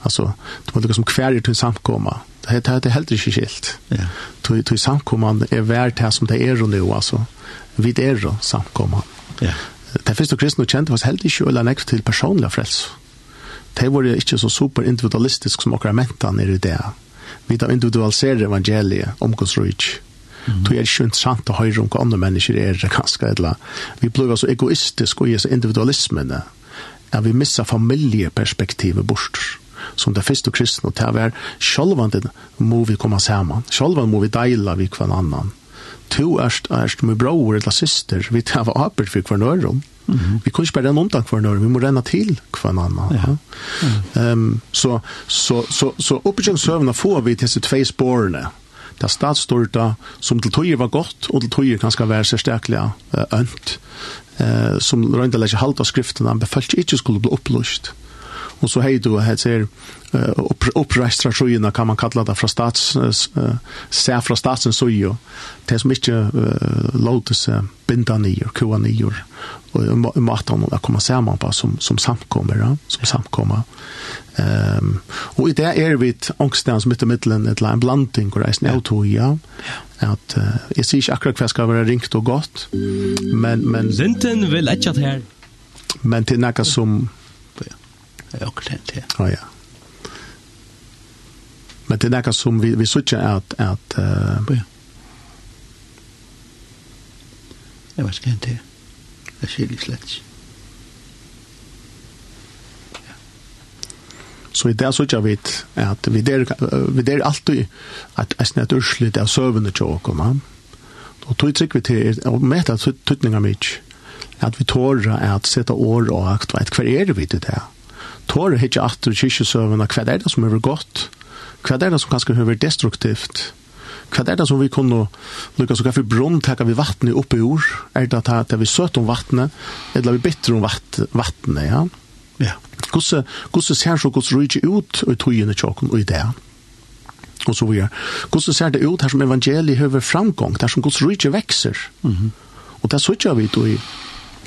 [0.07, 0.33] Alltså
[0.65, 2.21] det var liksom kvar till samkomma.
[2.41, 3.79] Det heter det, det helt inte skilt.
[3.89, 3.97] Ja.
[4.43, 7.25] Till till samkomman är värt det som det är nu alltså.
[7.75, 8.37] Vid är samkomma.
[8.41, 9.03] samkomman.
[9.41, 9.53] Ja.
[10.05, 12.91] Det finns ju kristna kända vad helt inte eller nästa till personliga fräls.
[13.75, 16.85] Det var inte så super individualistisk som åkra mentan är det där.
[17.47, 19.85] Vi tar individualiserar evangeliet om Guds rike.
[20.47, 20.65] Mm.
[20.65, 23.27] Det är ju intressant att höra om vad andra människor är det ganska
[23.99, 26.35] vi blir så egoistiska och i så individualismen.
[27.11, 29.59] Ja, vi missar familjeperspektivet bort
[29.97, 34.33] som det første kristne, og det var sjølvende må vi komme sammen, sjølvende må vi
[34.33, 35.53] deile vi hver annan.
[36.15, 39.73] To erst, erst med bror eller syster, vi tar apert for hver nøyre.
[40.07, 40.41] Mm -hmm.
[40.45, 43.11] Vi kan ikke bare renne omtank hver nøyre, vi må renne til hver annan.
[43.11, 43.37] Ja.
[44.15, 44.33] Ja.
[44.33, 48.47] Um, så så, så, så oppgjønnsøvnene får vi til disse tve spårene,
[49.01, 52.91] det statsstyrta som til tøyer var godt, og til tøyer kan skal være særstakelig
[53.33, 53.81] ønt,
[54.41, 57.93] uh, som røyndelegg ikke halte av skriftene, men befalt ikke skulle bli opplyst
[58.61, 59.67] och så hej då här ser
[60.75, 62.97] uppreistra sjøyene, kan man kalla det, fra stats,
[63.91, 65.13] se fra statsen søy,
[65.67, 69.19] det som ikke uh, låter seg binda nyer, kua nyer,
[69.77, 72.71] og maten å komme sammen på som, som samkommer, ja?
[72.89, 73.67] som samkommer.
[74.37, 74.97] Um,
[75.37, 78.45] og i det er vi et ångstnavn som heter middelen, et eller en blanding, og
[78.45, 79.35] reisen er tog, ja.
[80.01, 83.67] At, uh, jeg sier ikke akkurat hva skal være ringt og godt, men...
[83.69, 85.23] men Sinten vil ikke her.
[86.03, 86.99] Men til noe som
[88.33, 88.61] och
[88.95, 89.05] det.
[89.19, 89.39] Ja ja.
[91.87, 94.59] Men det är något som vi vi sutja at, at uh,
[97.95, 98.59] Jag vet inte det.
[99.41, 100.21] Det ser ju slätt.
[104.53, 105.39] Så i det sutja vi
[105.75, 106.47] at vi der,
[106.91, 107.67] vi der alltid
[108.15, 110.41] at att ett urslit av sövande tjock och man.
[111.37, 113.65] Tog trykk vi till och mäta tutninga mitt
[114.39, 117.63] at vi tårar at sätta år og akt vad kvar är det vi det
[118.29, 121.09] tårer ikke at du kyrkjesøvende, hva er det som er godt?
[121.67, 123.53] Hva er det som kanskje er destruktivt?
[124.15, 125.07] Hva er det som vi kunne
[125.59, 127.67] lukka så kaffe brunn taka vi vattnet oppe i ord?
[127.95, 129.51] Er det at vi søt om vattnet,
[129.95, 131.85] eller vi bitter om vattnet, ja?
[132.39, 132.57] Ja.
[132.93, 136.23] Hvordan, hvordan ser så hvordan rydde ut i togene tjokken og i det?
[137.47, 137.89] Og så videre.
[138.31, 141.77] Hvordan ser det ut her som evangeliet høver framgång, der som hvordan rydde vekser?
[142.03, 142.31] Mm -hmm.
[142.83, 143.79] Og det søtter vi då i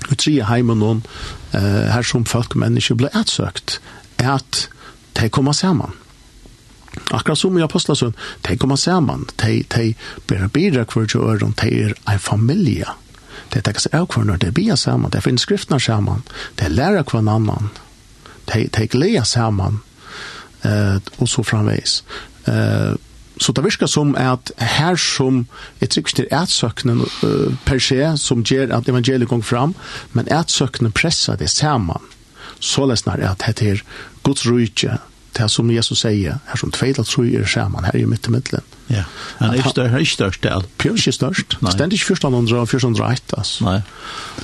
[0.07, 1.01] og tre heimen noen
[1.53, 3.79] eh, her som folk og mennesker ble etsøkt,
[4.19, 4.67] er at
[5.19, 5.95] de kommer sammen.
[7.11, 8.13] Akkurat som i Apostlesund,
[8.47, 9.93] de kommer sammen, de, de
[10.27, 12.87] blir bedre hver til øren, de er en familie.
[13.53, 16.23] De tenker seg av hverandre, de blir sammen, de finner skriftene sammen,
[16.59, 17.69] de lærer hver annan,
[18.51, 19.81] de, de gleder sammen,
[20.63, 22.01] eh, og så framveis.
[22.47, 22.95] Eh,
[23.39, 25.45] så det virker som at her som
[25.79, 29.75] jeg trykker til ætsøknen uh, per se, som gjør at evangeliet går fram,
[30.13, 32.03] men ætsøknen presser det sammen.
[32.59, 33.83] Så løsner at det er
[34.23, 34.97] Guds rydtje,
[35.37, 38.27] det er som Jesus sier, her som tveit at tru er sammen, her i midt
[38.27, 38.65] i midtelen.
[38.89, 39.05] Ja,
[39.37, 40.59] han er ikke størst, han er ikke størst, ja.
[40.81, 43.65] Pjør ikke størst, stendt ikke 1400 og 1401, altså.
[43.65, 43.79] Nei.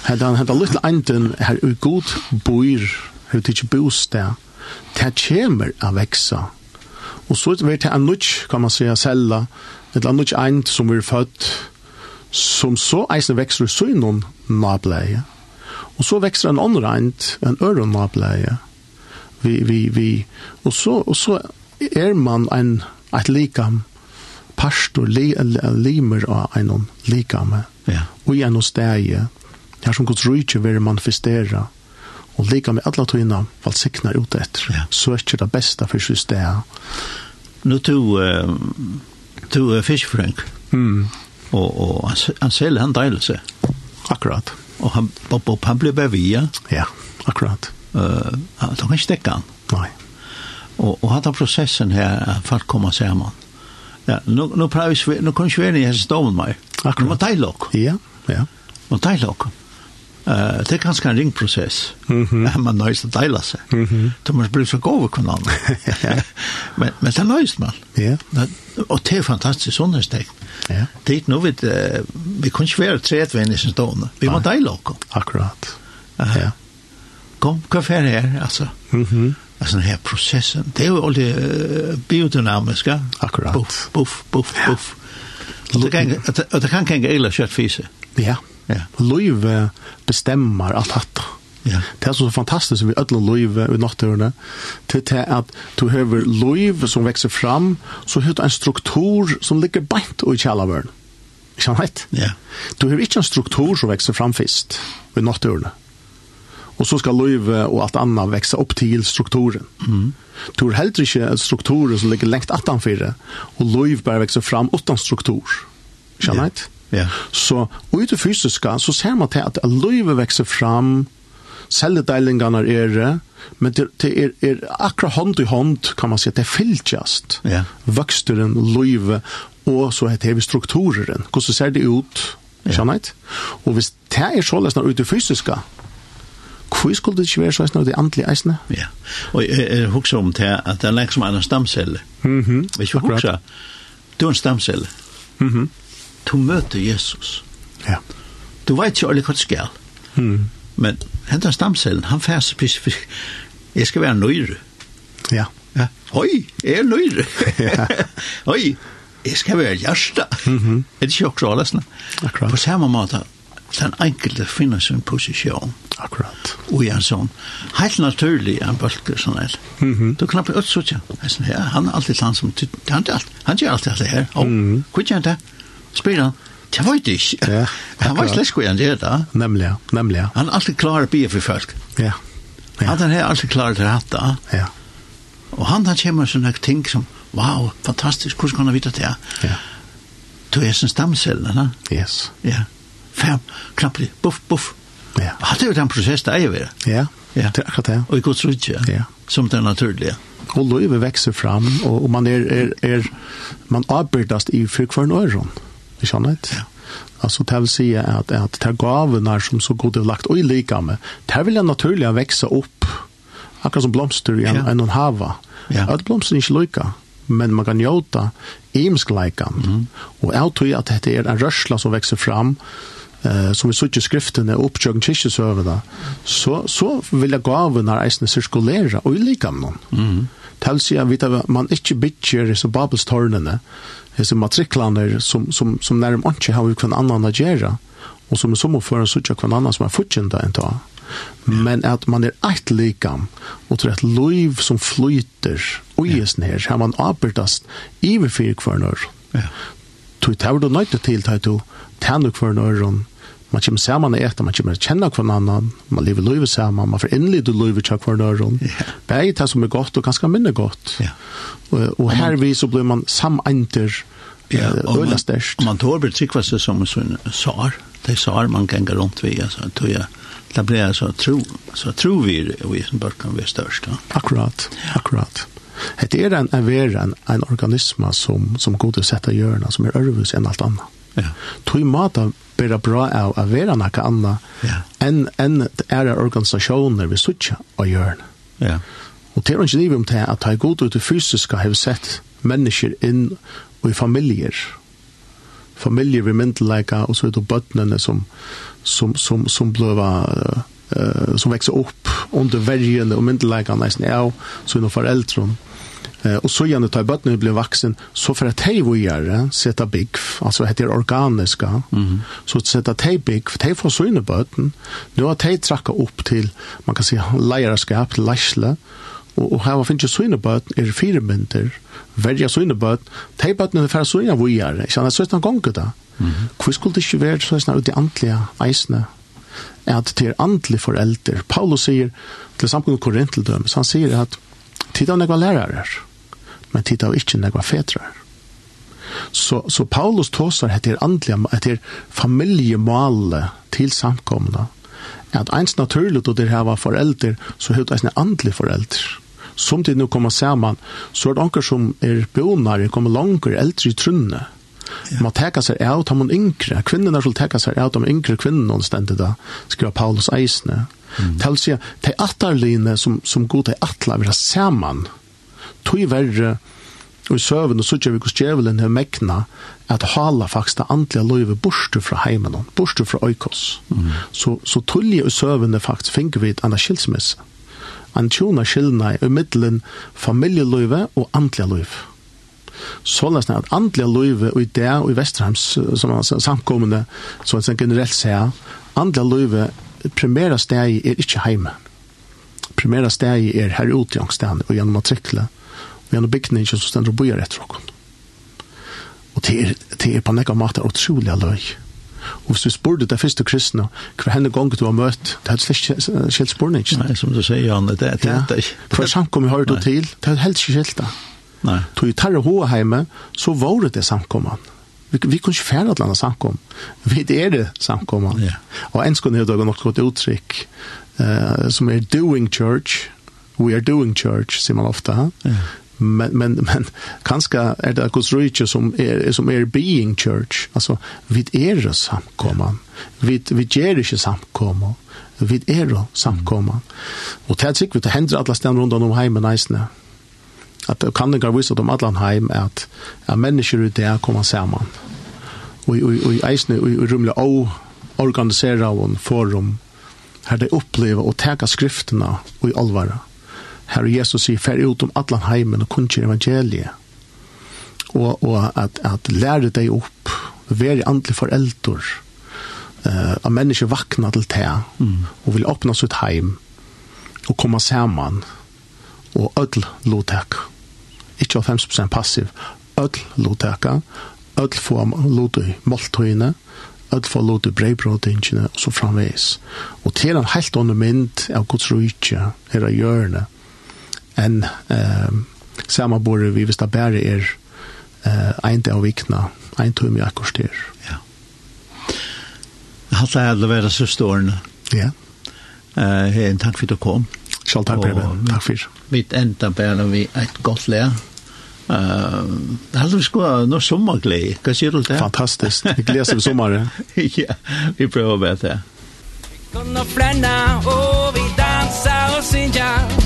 [0.06, 2.16] Han er den lille enden, her er god
[2.46, 2.86] bor,
[3.32, 4.38] her er ikke bostad,
[4.96, 6.46] det kommer av veksa,
[7.30, 9.46] Og så vet jeg en nødt, kan man säga, cella,
[9.96, 11.48] et annet ent som er født,
[12.32, 15.24] som så eisen vekster så innom nableie.
[15.98, 18.58] Og så vekster en andre ent, en øren nableie.
[19.42, 20.26] Vi, vi, vi.
[20.64, 21.40] Og så, og så
[21.80, 22.84] er man en,
[23.16, 23.84] et likam,
[24.56, 25.34] pastor, li,
[25.76, 27.64] limer av en likame.
[27.88, 28.08] Ja.
[28.26, 29.28] Og i en steg,
[29.86, 31.68] her som Guds rydtje vil manifestere
[32.36, 34.68] og lika med alla tøyna valsiknar ut etter.
[34.74, 34.86] Ja.
[34.90, 36.62] så Søker det beste for sitt sted.
[37.64, 38.56] nu to, uh,
[39.50, 41.08] to uh, fiskfrønk, mm.
[41.52, 42.12] og, og
[42.42, 43.40] han selv han deiler seg.
[44.10, 44.52] Akkurat.
[44.80, 46.48] Og han, og, og han blir bevia.
[46.70, 46.86] Ja,
[47.26, 47.72] akkurat.
[47.96, 49.48] Uh, han kan ikke dekke han.
[49.74, 49.90] Nei.
[50.78, 53.32] Og, og hatt av prosessen her, folk kommer sammen.
[54.06, 54.92] Ja, nu, nu, nu, nu kan
[55.48, 56.58] vi ikke være i hans domen mer.
[56.84, 57.00] Akkurat.
[57.00, 57.70] Nu må deilok.
[57.74, 57.96] Ja,
[58.30, 58.46] ja.
[58.92, 59.48] Må deilok.
[59.48, 59.65] Ja.
[60.28, 61.96] Uh, det er ganske en ringprosess.
[62.08, 62.58] Mm -hmm.
[62.66, 63.60] Man nøys å deile seg.
[63.72, 64.10] Mm -hmm.
[64.28, 65.50] Du må bli så god kun annen.
[66.78, 67.72] men, men det nøys man.
[68.00, 68.18] Yeah.
[68.90, 70.28] Og det er fantastisk sånne steg.
[70.72, 70.86] Yeah.
[71.08, 72.06] Det er noe vi, uh,
[72.44, 74.10] vi kan ikke være tredvenn i sin stående.
[74.20, 74.98] Vi må deile oss.
[75.12, 75.78] Akkurat.
[76.20, 76.52] Uh, yeah.
[77.40, 78.68] Kom, hva fer her, altså.
[78.92, 79.34] Mm -hmm.
[79.60, 83.02] Alltså den här processen, det er jo alltid uh, biodynamiske.
[83.20, 83.54] Akkurat.
[83.54, 84.96] Buff, buff, buff, buff.
[84.96, 85.76] Yeah.
[85.76, 87.88] Och det kan, det kan känga illa kött fise.
[88.16, 88.22] Ja.
[88.22, 88.38] Yeah.
[88.72, 88.86] Ja.
[89.00, 89.70] Løyve
[90.08, 91.24] bestemmer alt hatt.
[91.66, 91.82] Ja.
[92.00, 94.32] Det er så fantastisk vi ødler løyve i nattørene,
[94.88, 95.50] til, til at
[95.80, 100.38] du høver løyve som vekser fram, så høver du en struktur som ligger beint i
[100.38, 100.92] kjallavøren.
[101.56, 101.80] Ikke sant?
[101.80, 102.06] heit?
[102.14, 102.36] Ja.
[102.82, 104.78] Du høver ikke en struktur som vekser fram først
[105.18, 105.72] i nattørene.
[106.76, 109.64] Og så skal løyve og alt annet vekse opp til strukturen.
[109.88, 110.14] Mm.
[110.60, 113.14] Du har heller ikke en struktur som ligger lengt 18-4,
[113.58, 115.48] og løyve bare vekser fram uten struktur.
[116.20, 116.42] Ikke sant?
[116.44, 116.66] heit?
[116.68, 116.75] Ja.
[116.90, 117.08] Ja.
[117.32, 121.06] Så ut det fysiska så ser man till att löve växer fram,
[121.70, 123.20] celledeilingarna är det,
[123.58, 127.40] men det, det är, er akkurat hand i hand kan man säga, det är fylltjast.
[127.44, 127.64] Ja.
[127.84, 129.22] Vöxteren, löve
[129.64, 131.24] och så heter vi strukturen.
[131.34, 132.38] Hur så ser det ut?
[132.64, 132.72] Ja.
[132.72, 133.14] Skjønnheit?
[133.66, 135.60] Og hvis det er så løsner ut i fysiska,
[136.70, 138.58] hvor skulle det ikke være så løsner ut i eisene?
[138.70, 138.88] Ja,
[139.34, 142.00] og jeg, jeg husker om det at det er liksom en stamcelle.
[142.24, 142.78] Mm -hmm.
[142.78, 143.38] Hvis jeg husker,
[144.20, 144.88] du er en stamcelle.
[145.38, 145.68] Mm -hmm
[146.32, 147.44] du møter Jesus.
[147.88, 148.00] Ja.
[148.68, 149.70] Du vet jo alle hva det skal.
[150.16, 150.50] Mm.
[150.76, 150.98] Men
[151.30, 153.08] hentan stamcellen, han færs spesifikt,
[153.76, 154.58] jeg skal være nøyre.
[155.32, 155.46] Ja.
[155.76, 155.88] ja.
[156.16, 157.26] Oi, jeg er nøyre.
[157.60, 157.88] ja.
[158.54, 158.76] Oi,
[159.26, 160.26] jeg skal være hjärsta.
[160.46, 160.84] Mm -hmm.
[161.02, 161.82] Er det ikke også allesne?
[162.24, 162.52] Akkurat.
[162.52, 163.20] På samme måte,
[163.80, 165.74] den enkelte finner sin position.
[165.98, 166.58] Akkurat.
[166.72, 167.30] Og en sånn,
[167.74, 169.56] helt naturlig en bølge sånn her.
[169.80, 170.16] Mm -hmm.
[170.16, 171.02] Du knapper ut sånn,
[171.50, 172.54] han er alltid han som,
[172.90, 174.26] han gjør alltid alt det her.
[174.34, 174.84] Og, mm -hmm.
[174.94, 175.38] hvor gjør han det?
[175.96, 176.36] Spyr han,
[176.76, 177.52] det var det ikke.
[177.52, 177.66] Ja,
[178.00, 179.18] han var slett hvordan det er da.
[179.34, 180.26] Nemlig, nemlig.
[180.36, 181.76] Han er alltid klar å bli for folk.
[181.98, 182.12] Ja.
[182.82, 182.88] ja.
[182.90, 184.36] Han er alltid klar til å hatt da.
[184.52, 184.68] Ja.
[185.56, 189.14] Og han har kommer sånne ting som, wow, fantastisk, hvordan kan han vite det?
[189.46, 189.60] Ja.
[190.52, 191.70] Du er sin stamceller, da.
[191.96, 192.32] Yes.
[192.44, 192.66] Ja.
[193.16, 193.40] Fem,
[193.80, 194.74] knapp, buff, buff.
[195.16, 195.38] Ja.
[195.40, 197.06] Og det er jo den prosessen det er jo Ja,
[197.40, 197.52] ja.
[197.56, 198.02] det er akkurat det.
[198.10, 199.06] Og i gods rydde, ja.
[199.32, 200.18] Som det er naturlige.
[200.60, 203.08] Og løyve vekser fram, og, og man er, er, er
[203.70, 205.50] man avbyrdast i fyrkvarn øron.
[205.56, 205.65] Ja
[206.00, 206.52] Ikke sannhet.
[206.54, 206.64] Ja.
[207.22, 210.38] Alltså det vil si at, att det er gavene som så god er lagt och
[210.38, 212.86] i lika med, det vil jeg naturlig växa upp.
[213.62, 214.70] Akkurat som blomster i en, ja.
[214.70, 215.36] en och en hava.
[215.70, 215.88] Ja.
[215.90, 216.94] At blomster är inte lika,
[217.26, 218.30] men man kan njuta
[218.72, 219.64] imskleikan.
[219.66, 219.88] Mm.
[220.22, 222.56] Och jeg tror at det är en rørsla som växer fram
[223.24, 225.82] eh som vi söker skriften är uppjögen kyrkesövda
[226.24, 229.78] så så vill jag gavorna eisne cirkulera och i lika med någon.
[229.90, 230.28] mhm
[230.60, 233.60] Tälsi jag vet man inte bitcher så babelstörnene
[234.18, 237.76] hese matriklaner som, som, som nærm ikke har hver annan å gjøre,
[238.32, 240.78] og som er som å føre en suttje hver annan som er fortjent enn ta.
[241.46, 243.28] Men at man er eit likam,
[243.70, 245.62] og til et liv som flyter,
[246.00, 247.68] og jes ned, her har man avbyrdast
[248.02, 249.08] i vi fyrir hver nør.
[249.36, 249.50] Ja.
[250.26, 251.60] Tu tar du nøyde til, tar du,
[252.02, 253.04] tar du hver nøyron,
[253.56, 257.00] man kommer sammen og etter, man kommer kjenne hver annen, man lever livet sammen, man
[257.00, 258.60] får innlede livet til hver døren.
[258.60, 258.92] Yeah.
[259.08, 260.98] Begge det som er godt, og ganske mindre godt.
[261.00, 261.16] Yeah.
[261.72, 264.02] Og, og her vi så blir man samenter,
[264.52, 265.64] ja, og man, størst.
[265.66, 269.38] man tår blir sikva seg som en sar, det er sar man ganger rundt vi,
[269.42, 270.06] altså, tog jeg,
[270.56, 271.40] det blir altså tro,
[271.74, 273.88] så tro vi, vi som bare kan være størst.
[273.88, 274.00] Ja.
[274.20, 275.46] Akkurat, akkurat.
[276.12, 279.88] Det er en, en vera, en, en organisme som, som god å sette hjørna, som
[279.88, 280.92] er ørvus enn alt annet.
[281.16, 281.32] Ja.
[281.68, 284.82] Tog mata bera bra av å være noe annet ja.
[285.04, 288.22] enn en er organisasjoner vi sutja og gjør.
[288.64, 288.80] Ja.
[289.36, 291.74] Og til å ikke livet om det at det er god ut i fysiske har
[291.74, 293.36] vi sett mennesker inn
[293.82, 294.56] og i familier.
[295.76, 298.24] Familier vi myndelæka og så er det bøttene som,
[298.84, 300.10] som, som, som bløva
[300.96, 304.32] uh, som växer upp under värgen och myndelägarna nästan är
[304.66, 305.50] så några föräldrar
[306.26, 309.50] Eh, og så gjerne tar bøttene när blir vaksen, så for at de vad gör
[309.52, 310.10] sätta big
[310.42, 311.84] alltså heter organiska.
[311.92, 312.22] Mm.
[312.46, 314.22] så sette de bygg, big för får så inne
[315.16, 316.50] nå har de trakket opp til,
[316.86, 318.78] man kan si, leierskap, till läsle
[319.36, 321.72] og och här finns ju så inne bort är mynter
[322.16, 322.98] välja så inne de
[323.40, 325.92] hej er är för så inne vad gör jag känner så att han.
[326.58, 329.06] Hvor skulle det ikke være sånn ut i antlige eisene
[329.86, 331.42] at det er andelig foreldre.
[331.48, 332.10] Paulus sier
[332.58, 334.40] til samkommet Korint til han sier at
[334.94, 335.84] tid av nekva lærere
[336.76, 338.14] men tid av ikke nekva fetrar.
[339.32, 341.78] Så, så Paulus tåsar etter andlige, etter
[342.12, 344.68] familjemålet til samkomna,
[345.36, 349.06] at eins naturligt og det hava forelder, så høyt eins andlige forelder.
[349.56, 350.76] Som tid nu kommer saman,
[351.16, 354.44] så er det anker som er bonare, kommer langer eldre i trunne,
[355.12, 355.18] Ja.
[355.22, 356.82] Man teka seg av de yngre.
[356.86, 359.34] Kvinnerne skulle teka seg av de yngre kvinnerne stendet da,
[359.72, 360.86] skriver Paulus eisne.
[361.16, 361.36] Mm.
[361.42, 365.06] Til å si, de atterline som, som god er atler vil ha saman,
[365.86, 366.58] tog verre,
[367.30, 369.44] og i søvn og sutja vi hos djevelen her mekna,
[369.90, 373.82] at hala faktisk det andlige løyve borste fra heimen, borste fra øykos.
[373.90, 374.10] Mm.
[374.32, 377.38] Så, så tullige i søvn faktisk finner vi et annet skilsmisse.
[378.16, 379.82] En tjona skillna i middelen
[380.14, 382.04] familieløyve og andlige løyve.
[383.04, 385.66] Så lest at andlige løyve og i det og i Vesterheims
[386.00, 387.06] som er samkommende,
[387.44, 388.54] så han generelt sier,
[388.96, 389.68] andlige løyve
[390.16, 391.74] primæra steg er ikke heime.
[392.78, 395.48] Primæra steg er her ute i angstene og gjennom å trykle.
[395.50, 395.65] Mm
[396.10, 397.92] vi har en bygning som stender og bøyer etter oss.
[399.36, 401.74] Og det er, det er på nekka mat er utrolig løy.
[402.46, 403.88] Og hvis du spurte det første kristne,
[404.22, 406.86] hva henne gang du har møtt, det er slett skjelt spurning.
[407.02, 408.78] Nei, som du sier, Jan, det er det ikke.
[408.96, 411.10] Hva samkom vi har du til, det er helt ikke skjelt det.
[411.66, 411.80] Nei.
[411.98, 413.06] Tog i tarre hoa heime,
[413.38, 414.72] så var det det samkommet.
[415.12, 416.60] Vi, vi kunne ikke fære eller annet samkom.
[417.10, 418.42] Vi er det samkommet.
[418.44, 418.58] Ja.
[418.94, 420.62] Og en skulle nevda nok godt uttrykk,
[421.20, 423.10] uh, som er doing church,
[423.58, 425.32] we are doing church, sier man ofte.
[425.46, 425.58] Ja
[425.98, 426.86] men men men
[427.24, 430.70] kanske är det Guds rike som är som är being church.
[430.74, 432.80] Alltså vid er samkomman
[433.20, 434.94] vid vid ger det samkomma
[435.38, 436.80] vid er samkomma
[437.48, 439.84] och det tycker vi det händer alla ställen runt om hemmen nästan
[440.88, 442.88] att det kan det gå visst om alla hem att
[443.26, 444.86] att människor ut där kommer samman
[445.86, 447.70] och och och ejsne och rumla o
[448.16, 449.78] organisera en forum
[450.44, 453.20] här det uppleva och ta skrifterna och i allvara
[453.94, 456.92] Herre Jesus sier, fer ut om atlan heimen og kunnskjer evangeliet.
[458.16, 460.32] Og, og at, at lære deg opp,
[460.70, 462.06] være andelig forelder,
[463.06, 464.66] uh, at mennesker vakna til te,
[464.98, 465.26] mm.
[465.46, 466.56] og vil åpna sitt heim,
[467.50, 468.42] og komme saman,
[469.36, 470.58] og ødel lotek.
[471.44, 472.50] Ikke 50% passiv,
[472.98, 474.00] ødel loteka,
[474.58, 476.54] ødel få lotu måltøyene,
[477.16, 479.60] öll få lotu breibrådingene, og så framveis.
[480.04, 483.52] Og til en helt ånne mynd av Guds rujtje, her av hjørnet,
[484.38, 487.44] enn eh, samme samarbordet vi hvis det bare er
[488.26, 490.82] eh, en dag vikna, en tøyme akkurat der.
[491.10, 491.20] Ja.
[493.12, 494.60] Jeg har Hatt det alle siste årene.
[494.94, 495.12] Ja.
[495.96, 497.28] Eh, en takk for at du kom.
[497.66, 498.46] Selv takk, Preben.
[498.50, 498.90] Takk for.
[499.10, 501.16] Vi enda bare vi et godt lær.
[501.86, 502.50] Uh,
[502.94, 504.58] det hadde vi sko ha noe sommerglede.
[504.66, 505.20] Hva sier du det?
[505.22, 505.86] Fantastisk.
[505.98, 506.90] Vi gleder seg sommeren.
[507.16, 507.60] ja,
[507.98, 508.80] vi prøver å være det.
[509.46, 510.58] Vi kan nå flerne,
[510.90, 513.25] og vi danser og synger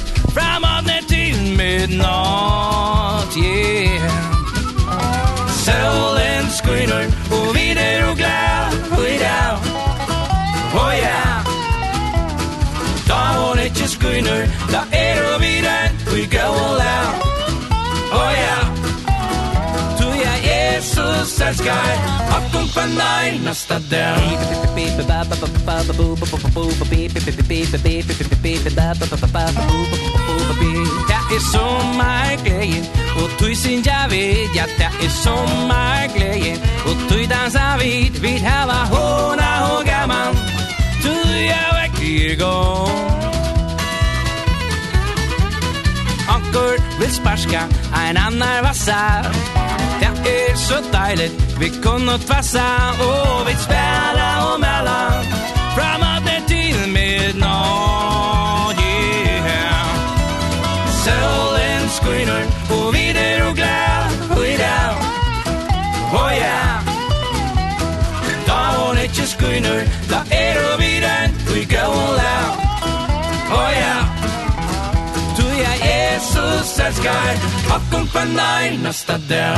[1.80, 4.10] did not, yeah.
[5.64, 8.68] Solen screener og vi er og glad
[8.98, 9.58] og i dag.
[10.82, 11.24] Oh ja.
[13.08, 17.29] Da hun ikke screener da er og vi den vi går og lær
[21.26, 21.70] Star Sky
[22.32, 24.16] Up und von nein nach Stadt Det er
[31.52, 31.66] så
[33.24, 35.36] Og du synes jeg ved Ja, det er så
[36.86, 40.40] Og du danser vidt Vi har hun og gammel
[41.04, 41.14] Du
[41.58, 43.10] er væk i går
[47.00, 47.62] vil sparska
[47.94, 49.59] Ein annar vassar
[50.68, 52.68] så dejligt Vi kunne tvassa
[53.10, 55.24] og vi spela om alla
[55.76, 59.86] Framåt ner till midnatt yeah.
[61.04, 63.09] Solen skiner og vi
[76.40, 79.58] Jesus als guide Rock und Vernein hasta der